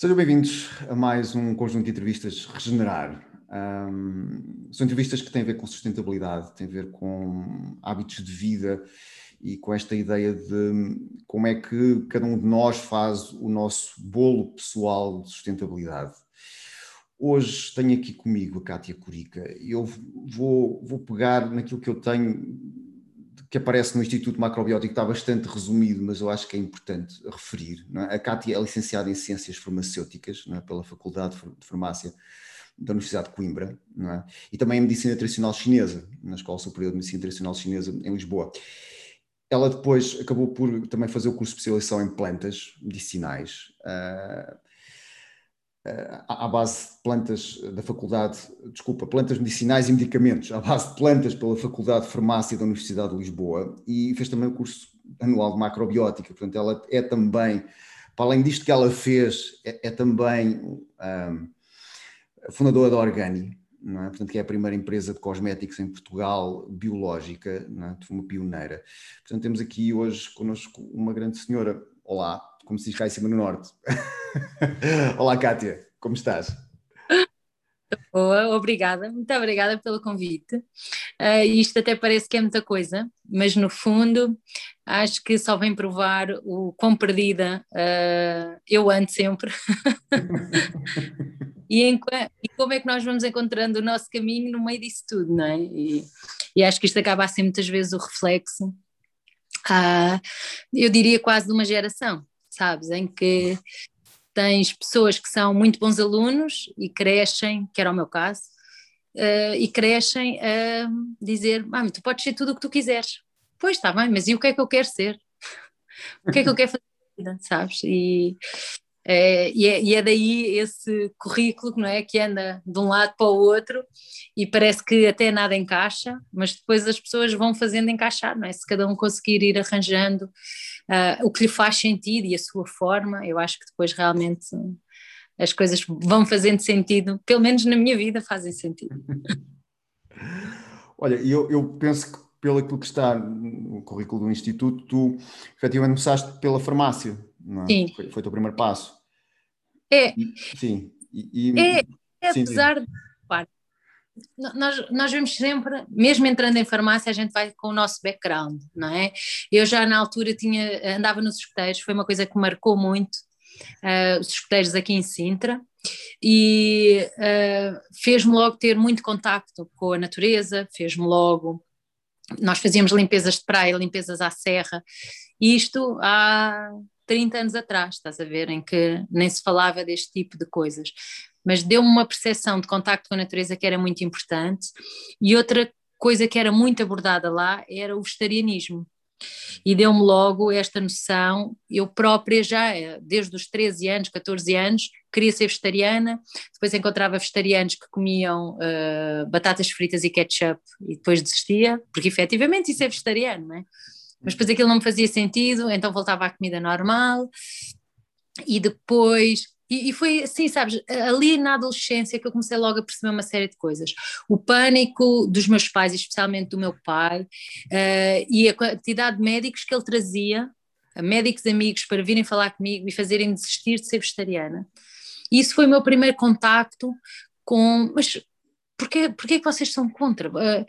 [0.00, 3.22] Sejam bem-vindos a mais um conjunto de entrevistas Regenerar.
[3.52, 8.32] Um, são entrevistas que têm a ver com sustentabilidade, têm a ver com hábitos de
[8.32, 8.82] vida
[9.42, 14.02] e com esta ideia de como é que cada um de nós faz o nosso
[14.02, 16.14] bolo pessoal de sustentabilidade.
[17.18, 22.00] Hoje tenho aqui comigo a Kátia Curica e eu vou, vou pegar naquilo que eu
[22.00, 22.58] tenho
[23.50, 27.84] que aparece no Instituto Macrobiótico está bastante resumido, mas eu acho que é importante referir.
[27.96, 28.14] É?
[28.14, 30.60] A Cátia é licenciada em Ciências Farmacêuticas é?
[30.60, 32.14] pela Faculdade de Farmácia
[32.78, 34.22] da Universidade de Coimbra é?
[34.52, 38.52] e também em Medicina Tradicional Chinesa, na Escola Superior de Medicina Tradicional Chinesa em Lisboa.
[39.50, 43.72] Ela depois acabou por também fazer o curso de especialização em plantas medicinais.
[43.80, 44.69] Uh,
[46.28, 48.38] à base de plantas da faculdade,
[48.72, 53.12] desculpa, plantas medicinais e medicamentos, à base de plantas pela Faculdade de Farmácia da Universidade
[53.12, 57.64] de Lisboa e fez também o curso anual de macrobiótica, portanto ela é também,
[58.14, 61.48] para além disto que ela fez, é, é também um,
[62.50, 64.08] fundadora da Organi, é?
[64.10, 67.96] portanto que é a primeira empresa de cosméticos em Portugal biológica, não é?
[68.10, 68.84] uma pioneira.
[69.22, 73.28] Portanto temos aqui hoje connosco uma grande senhora, olá, como se diz cá em cima
[73.28, 73.72] no norte.
[75.18, 76.56] Olá, Kátia, como estás?
[78.12, 80.54] Boa, obrigada, muito obrigada pelo convite.
[81.20, 84.38] Uh, isto até parece que é muita coisa, mas no fundo
[84.86, 89.52] acho que só vem provar o quão perdida uh, eu ando sempre.
[91.68, 92.00] e, em,
[92.44, 95.44] e, como é que nós vamos encontrando o nosso caminho no meio disso tudo, não
[95.44, 95.58] é?
[95.58, 96.04] E,
[96.54, 100.20] e acho que isto acaba a ser muitas vezes o reflexo, uh,
[100.72, 102.24] eu diria quase de uma geração
[102.60, 102.90] sabes?
[102.90, 103.58] Em que
[104.34, 108.42] tens pessoas que são muito bons alunos e crescem, que era o meu caso,
[109.16, 113.22] uh, e crescem a dizer: ah, tu podes ser tudo o que tu quiseres.
[113.58, 115.18] Pois está bem, mas e o que é que eu quero ser?
[116.26, 117.38] o que é que eu quero fazer?
[117.40, 117.82] Sabes?
[117.82, 118.36] E,
[119.06, 123.14] é, e, é, e, é, daí esse currículo não é, que anda de um lado
[123.16, 123.82] para o outro
[124.36, 128.52] e parece que até nada encaixa, mas depois as pessoas vão fazendo encaixar, não é?
[128.52, 132.66] Se cada um conseguir ir arranjando uh, o que lhe faz sentido e a sua
[132.66, 134.46] forma, eu acho que depois realmente
[135.38, 139.02] as coisas vão fazendo sentido, pelo menos na minha vida fazem sentido.
[140.98, 145.16] Olha, eu, eu penso que pelo que está no currículo do Instituto, tu
[145.56, 147.66] efetivamente começaste pela farmácia, não é?
[147.66, 147.92] Sim.
[147.94, 148.94] Foi, foi o teu primeiro passo.
[149.90, 150.14] É.
[150.16, 150.92] E, sim.
[151.12, 151.80] E, e, é,
[152.20, 152.90] é apesar sim, de.
[154.36, 158.60] Nós, nós vemos sempre, mesmo entrando em farmácia, a gente vai com o nosso background,
[158.74, 159.12] não é?
[159.50, 163.16] Eu já na altura tinha, andava nos escuteiros, foi uma coisa que marcou muito,
[163.82, 165.60] uh, os escuteiros aqui em Sintra,
[166.22, 171.64] e uh, fez-me logo ter muito contacto com a natureza, fez-me logo.
[172.38, 174.84] Nós fazíamos limpezas de praia, limpezas à serra,
[175.40, 176.70] isto há
[177.10, 180.92] 30 anos atrás, estás a ver, em que nem se falava deste tipo de coisas.
[181.44, 184.68] Mas deu-me uma percepção de contacto com a natureza que era muito importante.
[185.20, 188.86] E outra coisa que era muito abordada lá era o vegetarianismo.
[189.66, 195.32] E deu-me logo esta noção, eu própria já, desde os 13 anos, 14 anos, queria
[195.32, 196.20] ser vegetariana,
[196.54, 202.70] depois encontrava vegetarianos que comiam uh, batatas fritas e ketchup e depois desistia, porque efetivamente
[202.70, 203.64] isso é vegetariano, não é?
[204.22, 207.28] Mas depois aquilo não me fazia sentido, então voltava à comida normal
[208.46, 209.44] e depois.
[209.68, 213.22] E, e foi assim, sabes, ali na adolescência que eu comecei logo a perceber uma
[213.22, 213.94] série de coisas.
[214.28, 219.64] O pânico dos meus pais, especialmente do meu pai, uh, e a quantidade de médicos
[219.64, 220.50] que ele trazia,
[220.96, 224.66] médicos amigos, para virem falar comigo e fazerem desistir de ser vegetariana.
[225.30, 226.92] E isso foi o meu primeiro contacto
[227.44, 227.92] com.
[227.94, 228.20] Mas
[228.76, 230.28] porquê, porquê que vocês são contra?
[230.30, 230.66] Uh,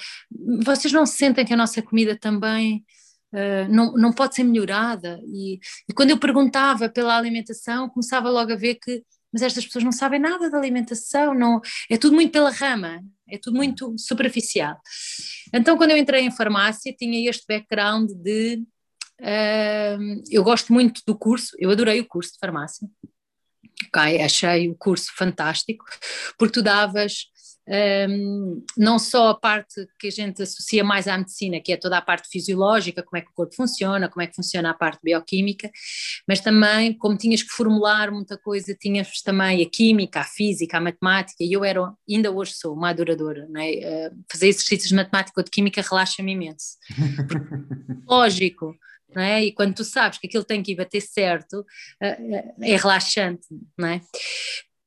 [0.63, 2.85] vocês não sentem que a nossa comida também
[3.33, 5.19] Uh, não, não pode ser melhorada.
[5.25, 5.59] E,
[5.89, 9.91] e, quando eu perguntava pela alimentação, começava logo a ver que, mas estas pessoas não
[9.91, 14.77] sabem nada da alimentação, não, é tudo muito pela rama, é tudo muito superficial.
[15.53, 18.63] Então, quando eu entrei em farmácia, tinha este background de.
[19.21, 22.87] Uh, eu gosto muito do curso, eu adorei o curso de farmácia.
[23.87, 25.85] Okay, achei o curso fantástico,
[26.37, 27.30] porque tu davas
[27.67, 31.97] um, não só a parte que a gente associa mais à medicina, que é toda
[31.97, 34.99] a parte fisiológica, como é que o corpo funciona, como é que funciona a parte
[35.03, 35.69] bioquímica,
[36.27, 40.81] mas também, como tinhas que formular muita coisa, tinhas também a química, a física, a
[40.81, 44.09] matemática, e eu era, ainda hoje sou uma adoradora, é?
[44.09, 46.77] uh, fazer exercícios de matemática ou de química relaxa-me imenso.
[48.09, 48.75] lógico,
[49.13, 49.43] não é?
[49.45, 53.47] E quando tu sabes que aquilo tem que ir bater certo, uh, é relaxante,
[53.77, 54.01] não é?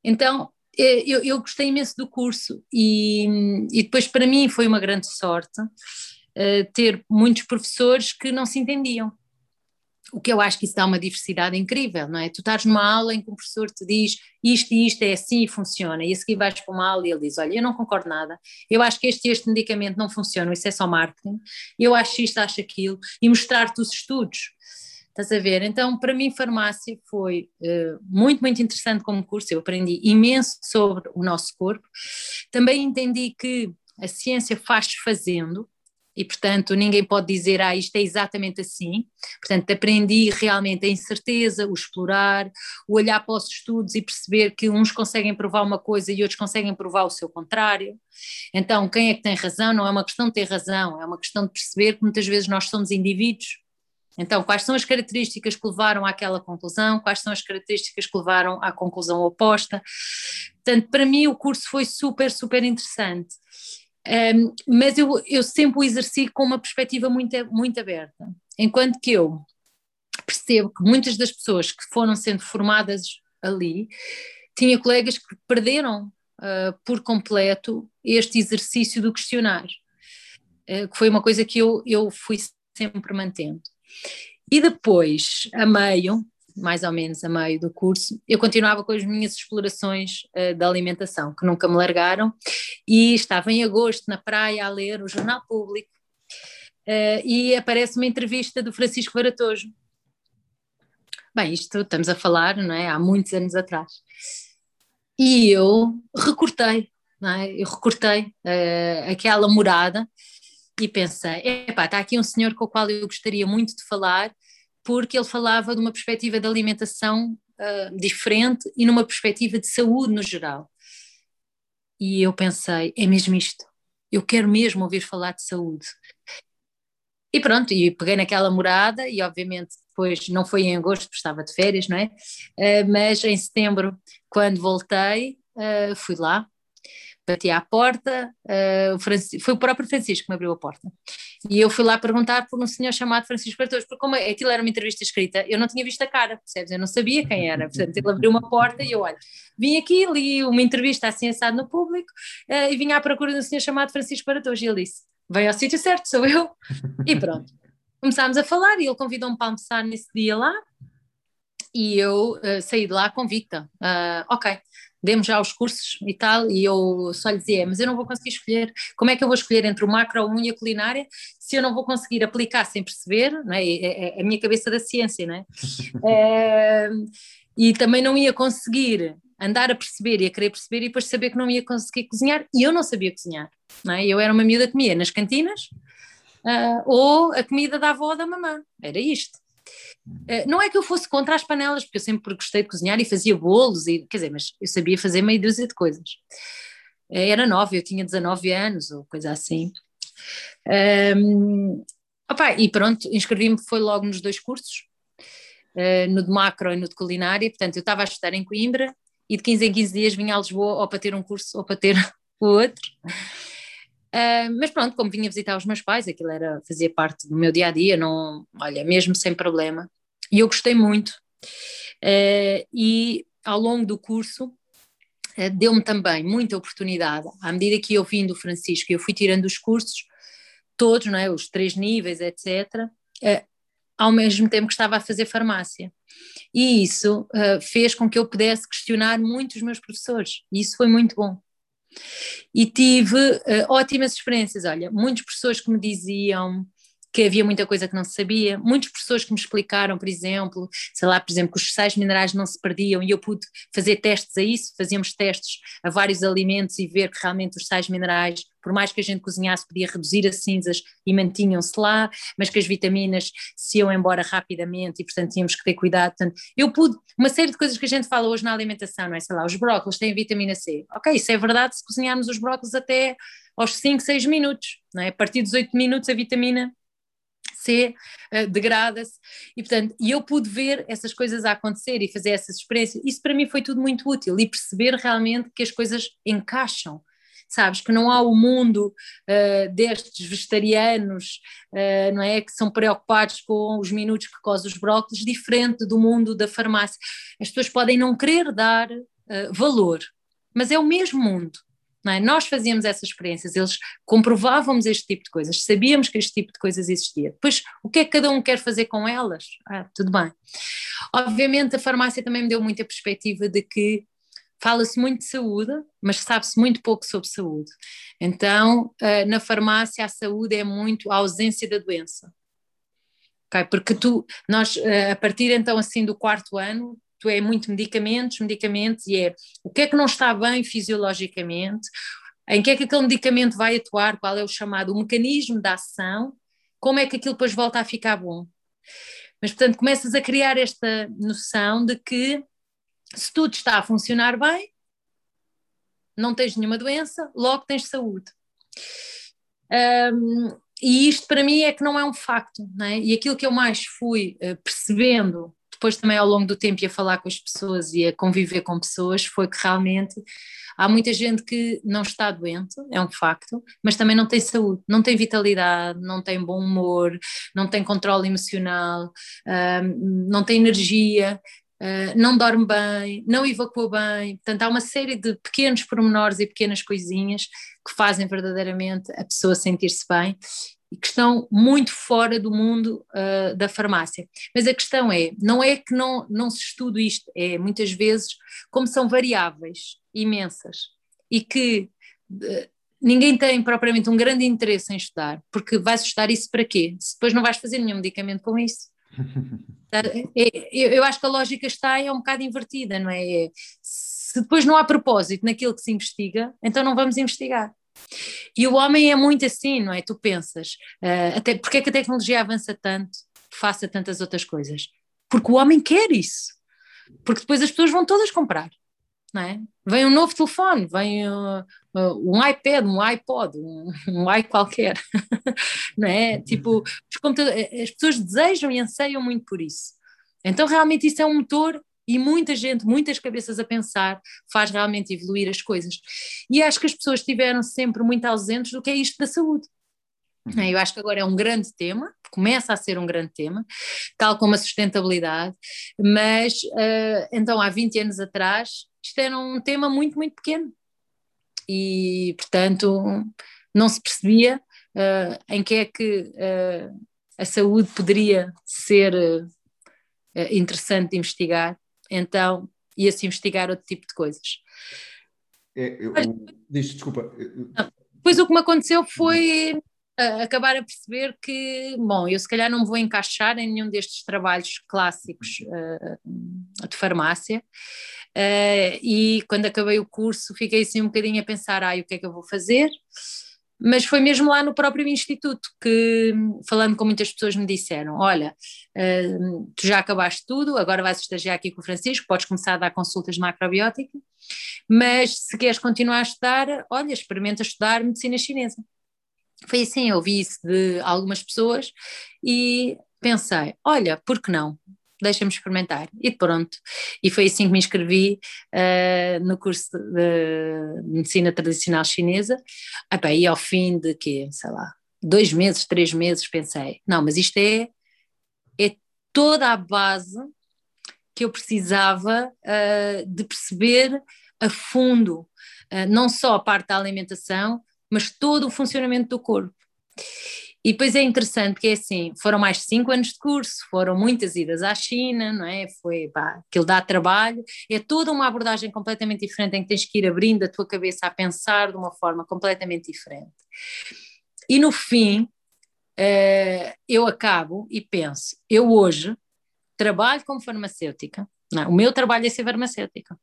[0.02, 3.26] Então, eu, eu, gostei imenso do curso e,
[3.72, 8.58] e, depois para mim foi uma grande sorte uh, ter muitos professores que não se
[8.58, 9.12] entendiam.
[10.12, 12.28] o que eu acho que isso dá uma diversidade incrível, não é?
[12.28, 15.42] Tu estás numa aula em que um professor te diz isto e isto é assim
[15.42, 17.74] e funciona, e a seguir vais para uma aula e ele diz: Olha, eu não
[17.74, 18.38] concordo nada,
[18.70, 21.38] eu acho que este e este medicamento não funcionam, isso é só marketing,
[21.78, 24.53] eu acho isto, acho aquilo, e mostrar-te os estudos.
[25.16, 25.62] Estás a ver?
[25.62, 29.54] Então, para mim, farmácia foi uh, muito, muito interessante como curso.
[29.54, 31.86] Eu aprendi imenso sobre o nosso corpo.
[32.50, 35.68] Também entendi que a ciência faz fazendo,
[36.16, 39.04] e portanto ninguém pode dizer, ah, isto é exatamente assim.
[39.40, 42.50] Portanto, aprendi realmente a incerteza, o explorar,
[42.88, 46.38] o olhar para os estudos e perceber que uns conseguem provar uma coisa e outros
[46.38, 47.96] conseguem provar o seu contrário.
[48.52, 49.72] Então, quem é que tem razão?
[49.72, 52.48] Não é uma questão de ter razão, é uma questão de perceber que muitas vezes
[52.48, 53.63] nós somos indivíduos.
[54.18, 57.00] Então, quais são as características que levaram àquela conclusão?
[57.00, 59.82] Quais são as características que levaram à conclusão oposta?
[60.64, 63.34] Portanto, para mim o curso foi super, super interessante.
[64.06, 68.28] Um, mas eu, eu sempre o exerci com uma perspectiva muito, muito aberta,
[68.58, 69.42] enquanto que eu
[70.26, 73.88] percebo que muitas das pessoas que foram sendo formadas ali,
[74.56, 81.22] tinha colegas que perderam uh, por completo este exercício do questionar, uh, que foi uma
[81.22, 82.38] coisa que eu, eu fui
[82.76, 83.62] sempre mantendo.
[84.50, 86.24] E depois, a meio,
[86.56, 90.68] mais ou menos a meio do curso, eu continuava com as minhas explorações uh, da
[90.68, 92.32] alimentação, que nunca me largaram,
[92.86, 95.90] e estava em agosto na praia a ler o Jornal Público,
[96.86, 99.68] uh, e aparece uma entrevista do Francisco Varatojo.
[101.34, 102.88] Bem, isto estamos a falar, não é?
[102.88, 103.92] Há muitos anos atrás.
[105.18, 106.90] E eu recortei,
[107.20, 107.52] não é?
[107.52, 110.08] Eu recortei uh, aquela morada
[110.80, 114.34] e pensei, epá, está aqui um senhor com o qual eu gostaria muito de falar,
[114.82, 120.12] porque ele falava de uma perspectiva de alimentação uh, diferente e numa perspectiva de saúde
[120.12, 120.70] no geral.
[122.00, 123.64] E eu pensei, é mesmo isto,
[124.10, 125.86] eu quero mesmo ouvir falar de saúde.
[127.32, 131.44] E pronto, e peguei naquela morada e obviamente depois não foi em agosto porque estava
[131.44, 132.10] de férias, não é?
[132.58, 133.96] Uh, mas em setembro,
[134.28, 136.48] quando voltei, uh, fui lá
[137.26, 140.90] bati à porta, uh, o foi o próprio Francisco que me abriu a porta.
[141.48, 144.62] E eu fui lá perguntar por um senhor chamado Francisco Bartolomeu, porque como aquilo era
[144.62, 146.70] uma entrevista escrita, eu não tinha visto a cara, percebes?
[146.70, 147.68] Eu não sabia quem era.
[147.68, 149.16] Portanto, ele abriu uma porta e eu, olha,
[149.58, 152.10] vim aqui, li uma entrevista assim assado no público
[152.50, 154.62] uh, e vim à procura de um senhor chamado Francisco Bartolomeu.
[154.62, 156.50] E ele disse, vem ao sítio certo, sou eu.
[157.06, 157.52] E pronto.
[158.00, 160.52] Começámos a falar e ele convidou-me para almoçar nesse dia lá
[161.74, 163.68] e eu uh, saí de lá convicta.
[163.76, 164.58] Uh, ok,
[165.04, 168.06] demos já os cursos e tal, e eu só lhe dizia, mas eu não vou
[168.06, 171.06] conseguir escolher, como é que eu vou escolher entre o macro ou a unha culinária
[171.38, 173.62] se eu não vou conseguir aplicar sem perceber, não é?
[173.62, 175.44] é, é, a minha cabeça da ciência, não é?
[176.08, 176.90] é?
[177.56, 181.30] e também não ia conseguir andar a perceber e a querer perceber e depois saber
[181.30, 183.50] que não ia conseguir cozinhar, e eu não sabia cozinhar,
[183.84, 184.06] não é?
[184.06, 185.68] Eu era uma miúda que comia nas cantinas,
[186.44, 189.43] uh, ou a comida da avó ou da mamã, era isto.
[190.28, 193.00] Eh, não é que eu fosse contra as panelas, porque eu sempre gostei de cozinhar
[193.00, 196.18] e fazia bolos, e, quer dizer, mas eu sabia fazer meia dúzia de coisas.
[197.10, 199.72] Eh, era nova, eu tinha 19 anos ou coisa assim.
[201.16, 201.84] Um,
[202.30, 204.86] opa, e pronto, inscrevi-me, foi logo nos dois cursos,
[205.74, 207.48] uh, no de macro e no de culinária.
[207.50, 208.94] Portanto, eu estava a estudar em Coimbra
[209.28, 211.64] e de 15 em 15 dias vinha a Lisboa ou para ter um curso ou
[211.64, 211.96] para ter
[212.40, 212.82] o outro.
[214.14, 217.50] Uh, mas pronto, como vinha visitar os meus pais, aquilo era, fazia parte do meu
[217.50, 219.90] dia a dia, não, olha, mesmo sem problema.
[220.30, 221.10] E eu gostei muito.
[221.96, 228.04] Uh, e ao longo do curso uh, deu-me também muita oportunidade, à medida que eu
[228.04, 230.04] vim do Francisco, eu fui tirando os cursos,
[230.76, 232.88] todos, não é, os três níveis, etc.,
[233.96, 235.92] ao mesmo tempo que estava a fazer farmácia.
[236.52, 237.28] E isso
[237.62, 241.40] fez com que eu pudesse questionar muito os meus professores, e isso foi muito bom.
[242.54, 244.64] E tive uh, ótimas experiências.
[244.64, 246.66] Olha, muitas pessoas que me diziam
[247.14, 248.58] que havia muita coisa que não se sabia.
[248.58, 252.34] Muitas pessoas que me explicaram, por exemplo, sei lá, por exemplo, que os sais minerais
[252.34, 256.76] não se perdiam e eu pude fazer testes a isso, fazíamos testes a vários alimentos
[256.80, 260.26] e ver que realmente os sais minerais, por mais que a gente cozinhasse, podia reduzir
[260.26, 265.30] as cinzas e mantinham-se lá, mas que as vitaminas se iam embora rapidamente e, portanto,
[265.30, 266.16] tínhamos que ter cuidado.
[266.16, 269.14] Portanto, eu pude, uma série de coisas que a gente fala hoje na alimentação, não
[269.14, 269.20] é?
[269.20, 270.84] Sei lá, os brócolis têm vitamina C.
[270.92, 273.14] Ok, isso é verdade se cozinharmos os brócolis até
[273.56, 275.08] aos 5, 6 minutos, não é?
[275.08, 276.72] A partir dos 8 minutos a vitamina
[277.64, 277.94] C
[278.32, 279.18] uh, degrada-se.
[279.56, 283.34] E portanto eu pude ver essas coisas a acontecer e fazer essas experiências, isso para
[283.34, 287.00] mim foi tudo muito útil e perceber realmente que as coisas encaixam,
[287.48, 291.40] sabes, que não há o mundo uh, destes vegetarianos,
[291.72, 295.98] uh, não é, que são preocupados com os minutos que cozem os brócolis, diferente do
[295.98, 296.98] mundo da farmácia,
[297.40, 298.88] as pessoas podem não querer dar
[299.52, 300.00] valor,
[300.54, 301.58] mas é o mesmo mundo,
[302.06, 302.20] É?
[302.20, 306.58] Nós fazíamos essas experiências, eles comprovávamos este tipo de coisas, sabíamos que este tipo de
[306.58, 307.30] coisas existia.
[307.30, 309.44] Depois, o que é que cada um quer fazer com elas?
[309.66, 310.30] Ah, tudo bem.
[311.14, 314.04] Obviamente, a farmácia também me deu muita perspectiva de que
[314.62, 317.70] fala-se muito de saúde, mas sabe-se muito pouco sobre saúde.
[318.20, 322.32] Então, ah, na farmácia, a saúde é muito a ausência da doença.
[323.70, 328.38] Porque tu, nós, ah, a partir então assim do quarto ano, tu é muito medicamentos,
[328.40, 331.88] medicamentos, e é o que é que não está bem fisiologicamente,
[332.46, 335.72] em que é que aquele medicamento vai atuar, qual é o chamado o mecanismo da
[335.72, 336.36] ação,
[336.78, 338.46] como é que aquilo depois volta a ficar bom.
[339.40, 342.44] Mas, portanto, começas a criar esta noção de que
[343.14, 344.70] se tudo está a funcionar bem,
[346.14, 348.30] não tens nenhuma doença, logo tens saúde.
[349.72, 352.98] Um, e isto para mim é que não é um facto, é?
[352.98, 356.88] E aquilo que eu mais fui uh, percebendo depois também ao longo do tempo ia
[356.88, 360.14] falar com as pessoas e a conviver com pessoas, foi que realmente
[360.78, 364.82] há muita gente que não está doente, é um facto, mas também não tem saúde,
[364.88, 367.18] não tem vitalidade, não tem bom humor,
[367.54, 369.12] não tem controle emocional,
[370.00, 371.38] não tem energia,
[371.82, 374.36] Uh, não dorme bem, não evacua bem.
[374.36, 377.46] Portanto, há uma série de pequenos pormenores e pequenas coisinhas
[377.86, 380.38] que fazem verdadeiramente a pessoa sentir-se bem
[380.94, 384.28] e que estão muito fora do mundo uh, da farmácia.
[384.54, 388.36] Mas a questão é, não é que não, não se estude isto, é muitas vezes
[388.70, 390.90] como são variáveis imensas
[391.28, 391.90] e que
[392.30, 392.68] uh,
[393.02, 396.96] ninguém tem propriamente um grande interesse em estudar, porque vais estudar isso para quê?
[397.00, 398.88] Se depois não vais fazer nenhum medicamento com isso.
[399.96, 403.48] É, eu acho que a lógica está é um bocado invertida, não é?
[403.80, 407.72] Se depois não há propósito naquilo que se investiga, então não vamos investigar.
[408.56, 410.02] E o homem é muito assim, não é?
[410.02, 413.18] Tu pensas, uh, até, porque é que a tecnologia avança tanto,
[413.50, 414.88] faça tantas outras coisas?
[415.28, 416.54] Porque o homem quer isso.
[417.24, 418.70] Porque depois as pessoas vão todas comprar,
[419.32, 419.60] não é?
[419.86, 425.00] Vem um novo telefone, vem uh, um iPad, um iPod, um, um i qualquer,
[425.98, 426.40] não é?
[426.40, 426.82] Tipo,
[427.82, 429.94] as pessoas desejam e anseiam muito por isso.
[430.44, 434.20] Então realmente isso é um motor e muita gente, muitas cabeças a pensar,
[434.52, 435.94] faz realmente evoluir as coisas.
[436.50, 439.66] E acho que as pessoas estiveram sempre muito ausentes do que é isto da saúde.
[440.46, 440.62] Uhum.
[440.62, 443.64] Eu acho que agora é um grande tema, começa a ser um grande tema,
[444.18, 445.54] tal como a sustentabilidade,
[445.98, 450.72] mas uh, então há 20 anos atrás isto era um tema muito, muito pequeno
[451.68, 453.24] e, portanto,
[453.74, 454.60] não se percebia
[454.94, 457.06] uh, em que é que uh,
[457.38, 459.14] a saúde poderia ser
[460.50, 461.78] interessante de investigar
[462.10, 464.60] então ia-se investigar outro tipo de coisas.
[465.76, 466.26] É, eu, Mas,
[466.70, 467.32] diz, desculpa.
[468.14, 472.70] Depois o que me aconteceu foi uh, acabar a perceber que, bom, eu se calhar
[472.70, 477.62] não me vou encaixar em nenhum destes trabalhos clássicos uh, de farmácia.
[478.36, 482.14] Uh, e quando acabei o curso fiquei assim um bocadinho a pensar, ai, o que
[482.14, 482.90] é que eu vou fazer?
[483.80, 486.32] Mas foi mesmo lá no próprio instituto que,
[486.68, 488.54] falando com muitas pessoas, me disseram: Olha,
[488.96, 492.78] uh, tu já acabaste tudo, agora vais estagiar aqui com o Francisco, podes começar a
[492.78, 494.18] dar consultas de macrobiótica,
[494.88, 498.82] mas se queres continuar a estudar, olha, experimenta estudar medicina chinesa.
[499.66, 501.92] Foi assim, eu ouvi isso de algumas pessoas
[502.42, 504.78] e pensei: olha, por que não?
[505.20, 506.08] Deixa-me experimentar.
[506.20, 506.76] E pronto.
[507.22, 508.38] E foi assim que me inscrevi
[508.74, 512.56] uh, no curso de medicina tradicional chinesa.
[513.10, 514.48] Ah, e ao fim de quê?
[514.50, 517.88] Sei lá, dois meses, três meses, pensei, não, mas isto é,
[518.78, 518.96] é
[519.32, 520.38] toda a base
[521.34, 524.22] que eu precisava uh, de perceber
[524.60, 527.80] a fundo, uh, não só a parte da alimentação,
[528.10, 529.74] mas todo o funcionamento do corpo.
[530.84, 534.18] E depois é interessante porque é assim, foram mais de cinco anos de curso, foram
[534.18, 535.88] muitas idas à China, não é?
[536.02, 540.18] Foi, pá, aquilo dá trabalho, é toda uma abordagem completamente diferente em que tens que
[540.18, 543.50] ir abrindo a tua cabeça a pensar de uma forma completamente diferente.
[544.68, 545.48] E no fim,
[546.20, 549.34] uh, eu acabo e penso, eu hoje
[549.96, 551.86] trabalho como farmacêutica, não, é?
[551.86, 553.38] o meu trabalho é ser farmacêutica,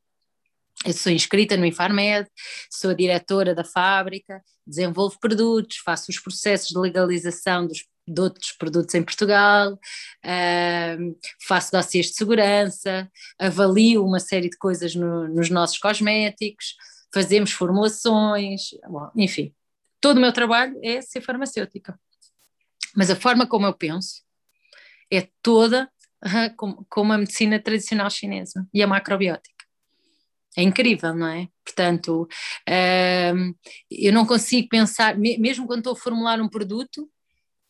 [0.86, 2.28] eu sou inscrita no Infarmed,
[2.70, 8.52] sou a diretora da fábrica, desenvolvo produtos, faço os processos de legalização dos, de outros
[8.54, 13.10] produtos em Portugal, uh, faço dossiês de segurança,
[13.40, 16.76] avalio uma série de coisas no, nos nossos cosméticos,
[17.14, 19.54] fazemos formulações, bom, enfim,
[20.00, 22.00] todo o meu trabalho é ser farmacêutica.
[22.96, 24.24] Mas a forma como eu penso
[25.12, 25.90] é toda
[26.56, 29.61] como, como a medicina tradicional chinesa e a macrobiótica.
[30.58, 31.48] É incrível, não é?
[31.64, 32.28] Portanto,
[32.68, 33.56] uh,
[33.90, 37.04] eu não consigo pensar, mesmo quando estou a formular um produto,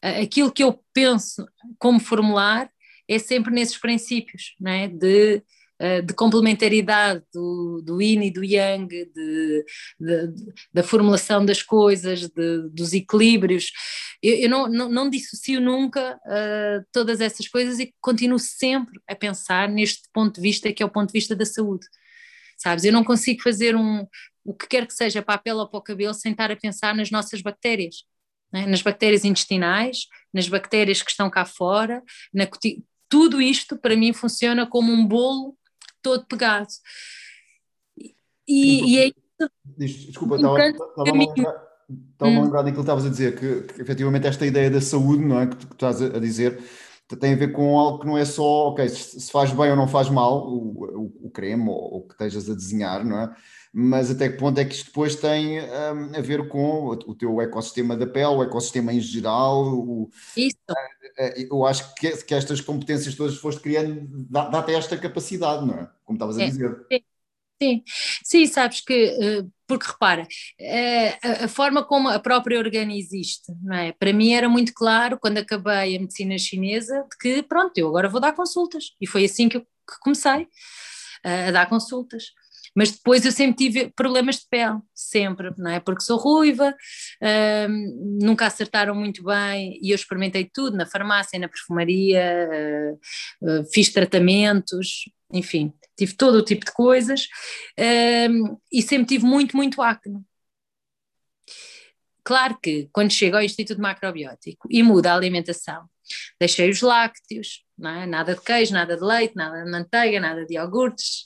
[0.03, 1.45] uh, aquilo que eu penso
[1.77, 2.69] como formular
[3.07, 4.87] é sempre nesses princípios, não é?
[4.87, 5.43] De
[5.81, 9.65] uh, de complementaridade do, do yin e do yang, de,
[9.99, 10.35] de,
[10.73, 12.29] da formulação das coisas,
[12.71, 13.71] dos equilíbrios.
[14.23, 19.15] Eu, eu não, não, não, dissocio nunca uh, todas essas coisas e continuo sempre a
[19.15, 21.85] pensar neste ponto de vista que é o ponto de vista da saúde.
[22.61, 22.83] Sabes?
[22.83, 24.05] Eu não consigo fazer um,
[24.43, 26.55] o que quer que seja para a pele ou para o cabelo sem estar a
[26.55, 28.05] pensar nas nossas bactérias
[28.51, 28.65] né?
[28.65, 32.03] nas bactérias intestinais, nas bactérias que estão cá fora,
[32.33, 32.47] na,
[33.07, 35.55] tudo isto para mim funciona como um bolo
[36.01, 36.67] todo pegado.
[38.47, 39.15] E, e é isso.
[39.77, 41.63] Desculpa, estava, estava, a lembrar,
[42.11, 42.39] estava hum.
[42.39, 45.39] a lembrar daquilo que estavas a dizer, que, que, efetivamente esta ideia da saúde, não
[45.39, 45.47] é?
[45.47, 46.61] Que tu, que estás a, a dizer,
[47.15, 49.87] tem a ver com algo que não é só, ok, se, faz bem ou não
[49.87, 53.35] faz mal o, o, o creme ou o que estejas a desenhar, não é?
[53.73, 57.39] mas até que ponto é que isto depois tem um, a ver com o teu
[57.39, 59.63] ecossistema da pele, o ecossistema em geral?
[59.63, 60.57] O, Isso.
[60.69, 65.89] Uh, eu acho que, que estas competências todas foste criando, dá-te esta capacidade, não é?
[66.03, 66.85] Como estavas a dizer.
[66.91, 67.01] Sim,
[68.23, 70.27] sim, sabes que, porque repara,
[71.23, 73.91] a, a, forma como a própria orgânica existe, não é?
[73.93, 78.09] Para mim era muito claro, quando acabei a medicina chinesa, de que pronto, eu agora
[78.09, 78.85] vou dar consultas.
[78.99, 79.65] E foi assim que eu
[80.01, 80.47] comecei
[81.23, 82.25] a dar consultas
[82.75, 85.79] mas depois eu sempre tive problemas de pele, sempre, não é?
[85.79, 86.73] Porque sou ruiva,
[87.69, 92.47] hum, nunca acertaram muito bem e eu experimentei tudo na farmácia, na perfumaria,
[93.73, 97.27] fiz tratamentos, enfim, tive todo o tipo de coisas
[98.29, 100.19] um, e sempre tive muito, muito acne.
[102.23, 105.87] Claro que quando chego ao Instituto Macrobiótico e muda a alimentação,
[106.39, 108.05] deixei os lácteos, é?
[108.05, 111.25] nada de queijo, nada de leite, nada de manteiga, nada de iogurtes,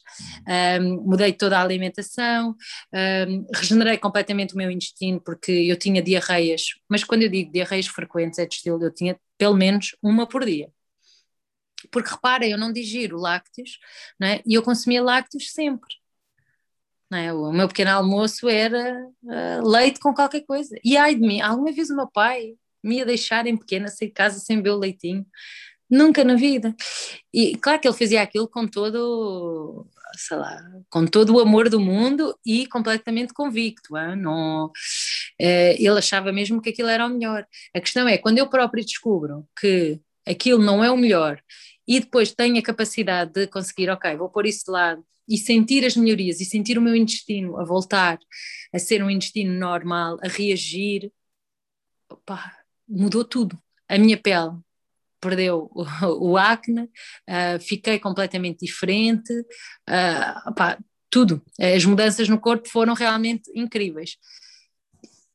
[0.81, 2.55] um, mudei toda a alimentação,
[2.93, 7.87] um, regenerei completamente o meu intestino porque eu tinha diarreias, mas quando eu digo diarreias
[7.87, 10.69] frequentes é de estilo, eu tinha pelo menos uma por dia.
[11.91, 13.79] Porque repara, eu não digiro lácteos
[14.21, 14.41] é?
[14.45, 15.93] e eu consumia lácteos sempre.
[17.13, 17.31] É?
[17.31, 20.75] O meu pequeno almoço era uh, leite com qualquer coisa.
[20.83, 24.07] E ai de mim, alguma vez o meu pai me ia deixar em pequena, sair
[24.07, 25.25] de casa sem beber o leitinho.
[25.89, 26.75] Nunca na vida.
[27.33, 31.79] E claro que ele fazia aquilo com todo, sei lá, com todo o amor do
[31.79, 33.95] mundo e completamente convicto.
[33.95, 34.15] Hein?
[34.15, 34.71] Não,
[35.39, 37.45] eh, ele achava mesmo que aquilo era o melhor.
[37.73, 41.39] A questão é, quando eu próprio descubro que aquilo não é o melhor
[41.87, 45.85] e depois tenho a capacidade de conseguir, ok, vou pôr isso de lado e sentir
[45.85, 48.19] as melhorias e sentir o meu intestino a voltar
[48.73, 51.11] a ser um intestino normal, a reagir,
[52.09, 52.53] opa,
[52.87, 53.57] mudou tudo.
[53.87, 54.51] A minha pele
[55.19, 55.85] perdeu o,
[56.31, 60.77] o acne, uh, fiquei completamente diferente, uh, opá,
[61.09, 61.41] tudo.
[61.59, 64.17] As mudanças no corpo foram realmente incríveis.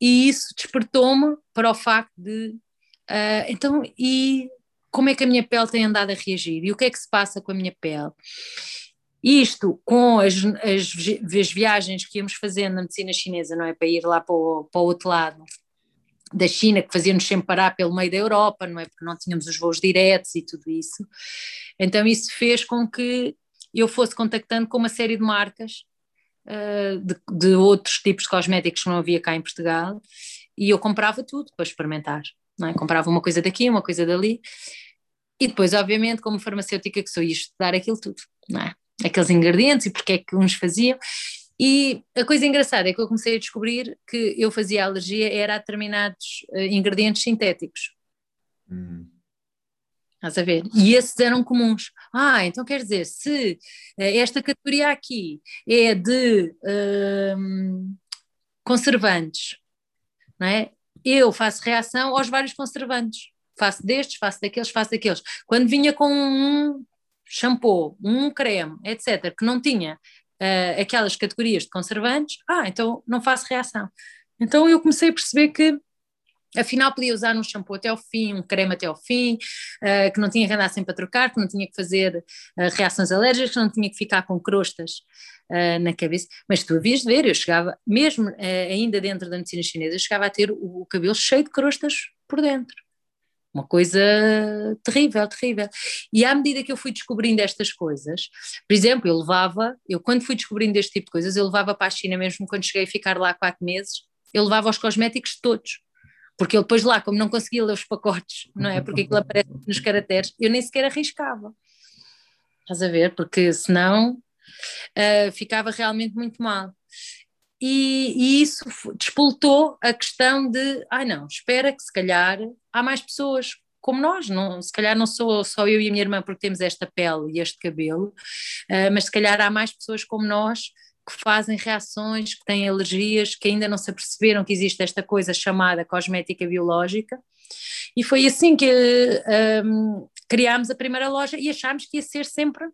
[0.01, 2.57] E isso despertou-me para o facto de,
[3.11, 4.49] uh, então, e
[4.91, 6.65] como é que a minha pele tem andado a reagir?
[6.65, 8.11] E o que é que se passa com a minha pele?
[9.23, 10.93] Isto com as, as,
[11.39, 13.75] as viagens que íamos fazendo na medicina chinesa, não é?
[13.75, 15.45] Para ir lá para o, para o outro lado,
[16.33, 18.87] da China, que fazia-nos sempre parar pelo meio da Europa, não é?
[18.87, 21.07] Porque não tínhamos os voos diretos e tudo isso.
[21.79, 23.37] Então isso fez com que
[23.75, 25.85] eu fosse contactando com uma série de marcas
[26.47, 30.01] uh, de, de, outros tipos de cosméticos que não havia cá em Portugal
[30.57, 32.23] e eu comprava tudo para experimentar,
[32.61, 32.75] não é?
[32.75, 34.41] Comprava uma coisa daqui, uma coisa dali
[35.41, 38.75] e depois, obviamente, como farmacêutica que sou, ia estudar aquilo tudo, não é?
[39.03, 40.99] Aqueles ingredientes e porque é que uns faziam
[41.59, 45.57] e a coisa engraçada é que eu comecei a descobrir que eu fazia alergia era
[45.57, 47.95] a determinados uh, ingredientes sintéticos.
[48.71, 49.07] Uhum.
[50.15, 50.63] Estás a ver?
[50.75, 51.93] E esses eram comuns.
[52.15, 53.59] Ah, então quer dizer, se
[53.99, 57.97] uh, esta categoria aqui é de uh,
[58.65, 59.59] conservantes,
[60.39, 60.71] não é?
[61.05, 63.29] Eu faço reação aos vários conservantes.
[63.59, 65.23] Faço destes, faço daqueles, faço daqueles.
[65.47, 66.85] Quando vinha com um
[67.27, 69.99] shampoo, um creme, etc., que não tinha
[70.41, 73.89] uh, aquelas categorias de conservantes, ah, então não faço reação.
[74.41, 75.79] Então eu comecei a perceber que
[76.57, 80.21] afinal podia usar um shampoo até ao fim, um creme até ao fim, uh, que
[80.21, 83.51] não tinha que andar sempre a trocar, que não tinha que fazer uh, reações alérgicas,
[83.51, 85.03] que não tinha que ficar com crostas
[85.51, 86.27] uh, na cabeça.
[86.49, 90.27] Mas tu havias de ver, eu chegava, mesmo ainda dentro da medicina chinesa, eu chegava
[90.27, 91.95] a ter o, o cabelo cheio de crostas
[92.27, 92.77] por dentro.
[93.53, 93.99] Uma coisa
[94.85, 95.69] terrível, terrível.
[96.13, 98.29] E à medida que eu fui descobrindo estas coisas,
[98.69, 101.89] por exemplo, eu levava, eu quando fui descobrindo este tipo de coisas, eu levava para
[101.89, 105.81] a China mesmo quando cheguei a ficar lá quatro meses, eu levava os cosméticos todos.
[106.41, 108.81] Porque eu depois lá, como não conseguia ler os pacotes, não é?
[108.81, 111.53] Porque aquilo aparece nos caracteres, eu nem sequer arriscava.
[112.63, 113.15] Estás a ver?
[113.15, 114.13] Porque senão
[114.97, 116.75] uh, ficava realmente muito mal.
[117.61, 118.65] E, e, isso
[118.97, 122.39] despoltou a questão de, ai ah, não, espera que se calhar
[122.73, 126.03] há mais pessoas como nós, não, se calhar não sou só eu e a minha
[126.03, 128.15] irmã porque temos esta pele e este cabelo,
[128.71, 130.71] uh, mas se calhar há mais pessoas como nós
[131.07, 135.33] que fazem reações, que têm alergias, que ainda não se aperceberam que existe esta coisa
[135.33, 137.19] chamada cosmética biológica.
[137.97, 138.71] E foi assim que
[139.65, 142.67] um, criámos a primeira loja e achámos que ia ser sempre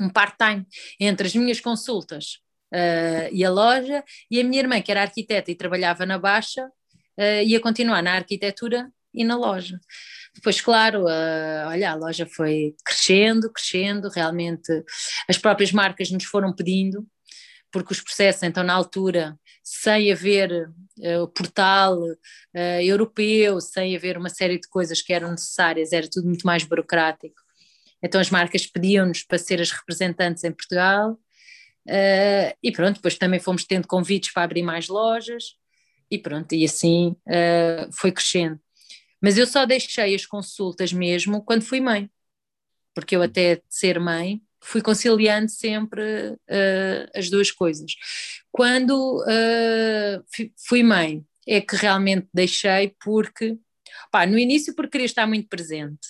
[0.00, 0.66] um part-time
[0.98, 2.38] entre as minhas consultas
[2.72, 6.66] uh, e a loja, e a minha irmã, que era arquiteta e trabalhava na Baixa,
[6.66, 9.78] uh, ia continuar na arquitetura e na loja.
[10.34, 14.84] Depois, claro, uh, olha, a loja foi crescendo, crescendo, realmente
[15.28, 17.06] as próprias marcas nos foram pedindo,
[17.70, 24.18] porque os processos, então, na altura, sem haver uh, o portal uh, europeu, sem haver
[24.18, 27.40] uma série de coisas que eram necessárias, era tudo muito mais burocrático.
[28.02, 33.38] Então, as marcas pediam-nos para ser as representantes em Portugal, uh, e pronto, depois também
[33.38, 35.56] fomos tendo convites para abrir mais lojas,
[36.10, 37.14] e pronto, e assim
[37.92, 38.58] foi crescendo.
[39.22, 42.10] Mas eu só deixei as consultas mesmo quando fui mãe,
[42.92, 47.92] porque eu até ser mãe fui conciliando sempre uh, as duas coisas.
[48.52, 50.24] Quando uh,
[50.56, 53.56] fui mãe, é que realmente deixei porque,
[54.10, 56.08] pá, no início porque queria estar muito presente,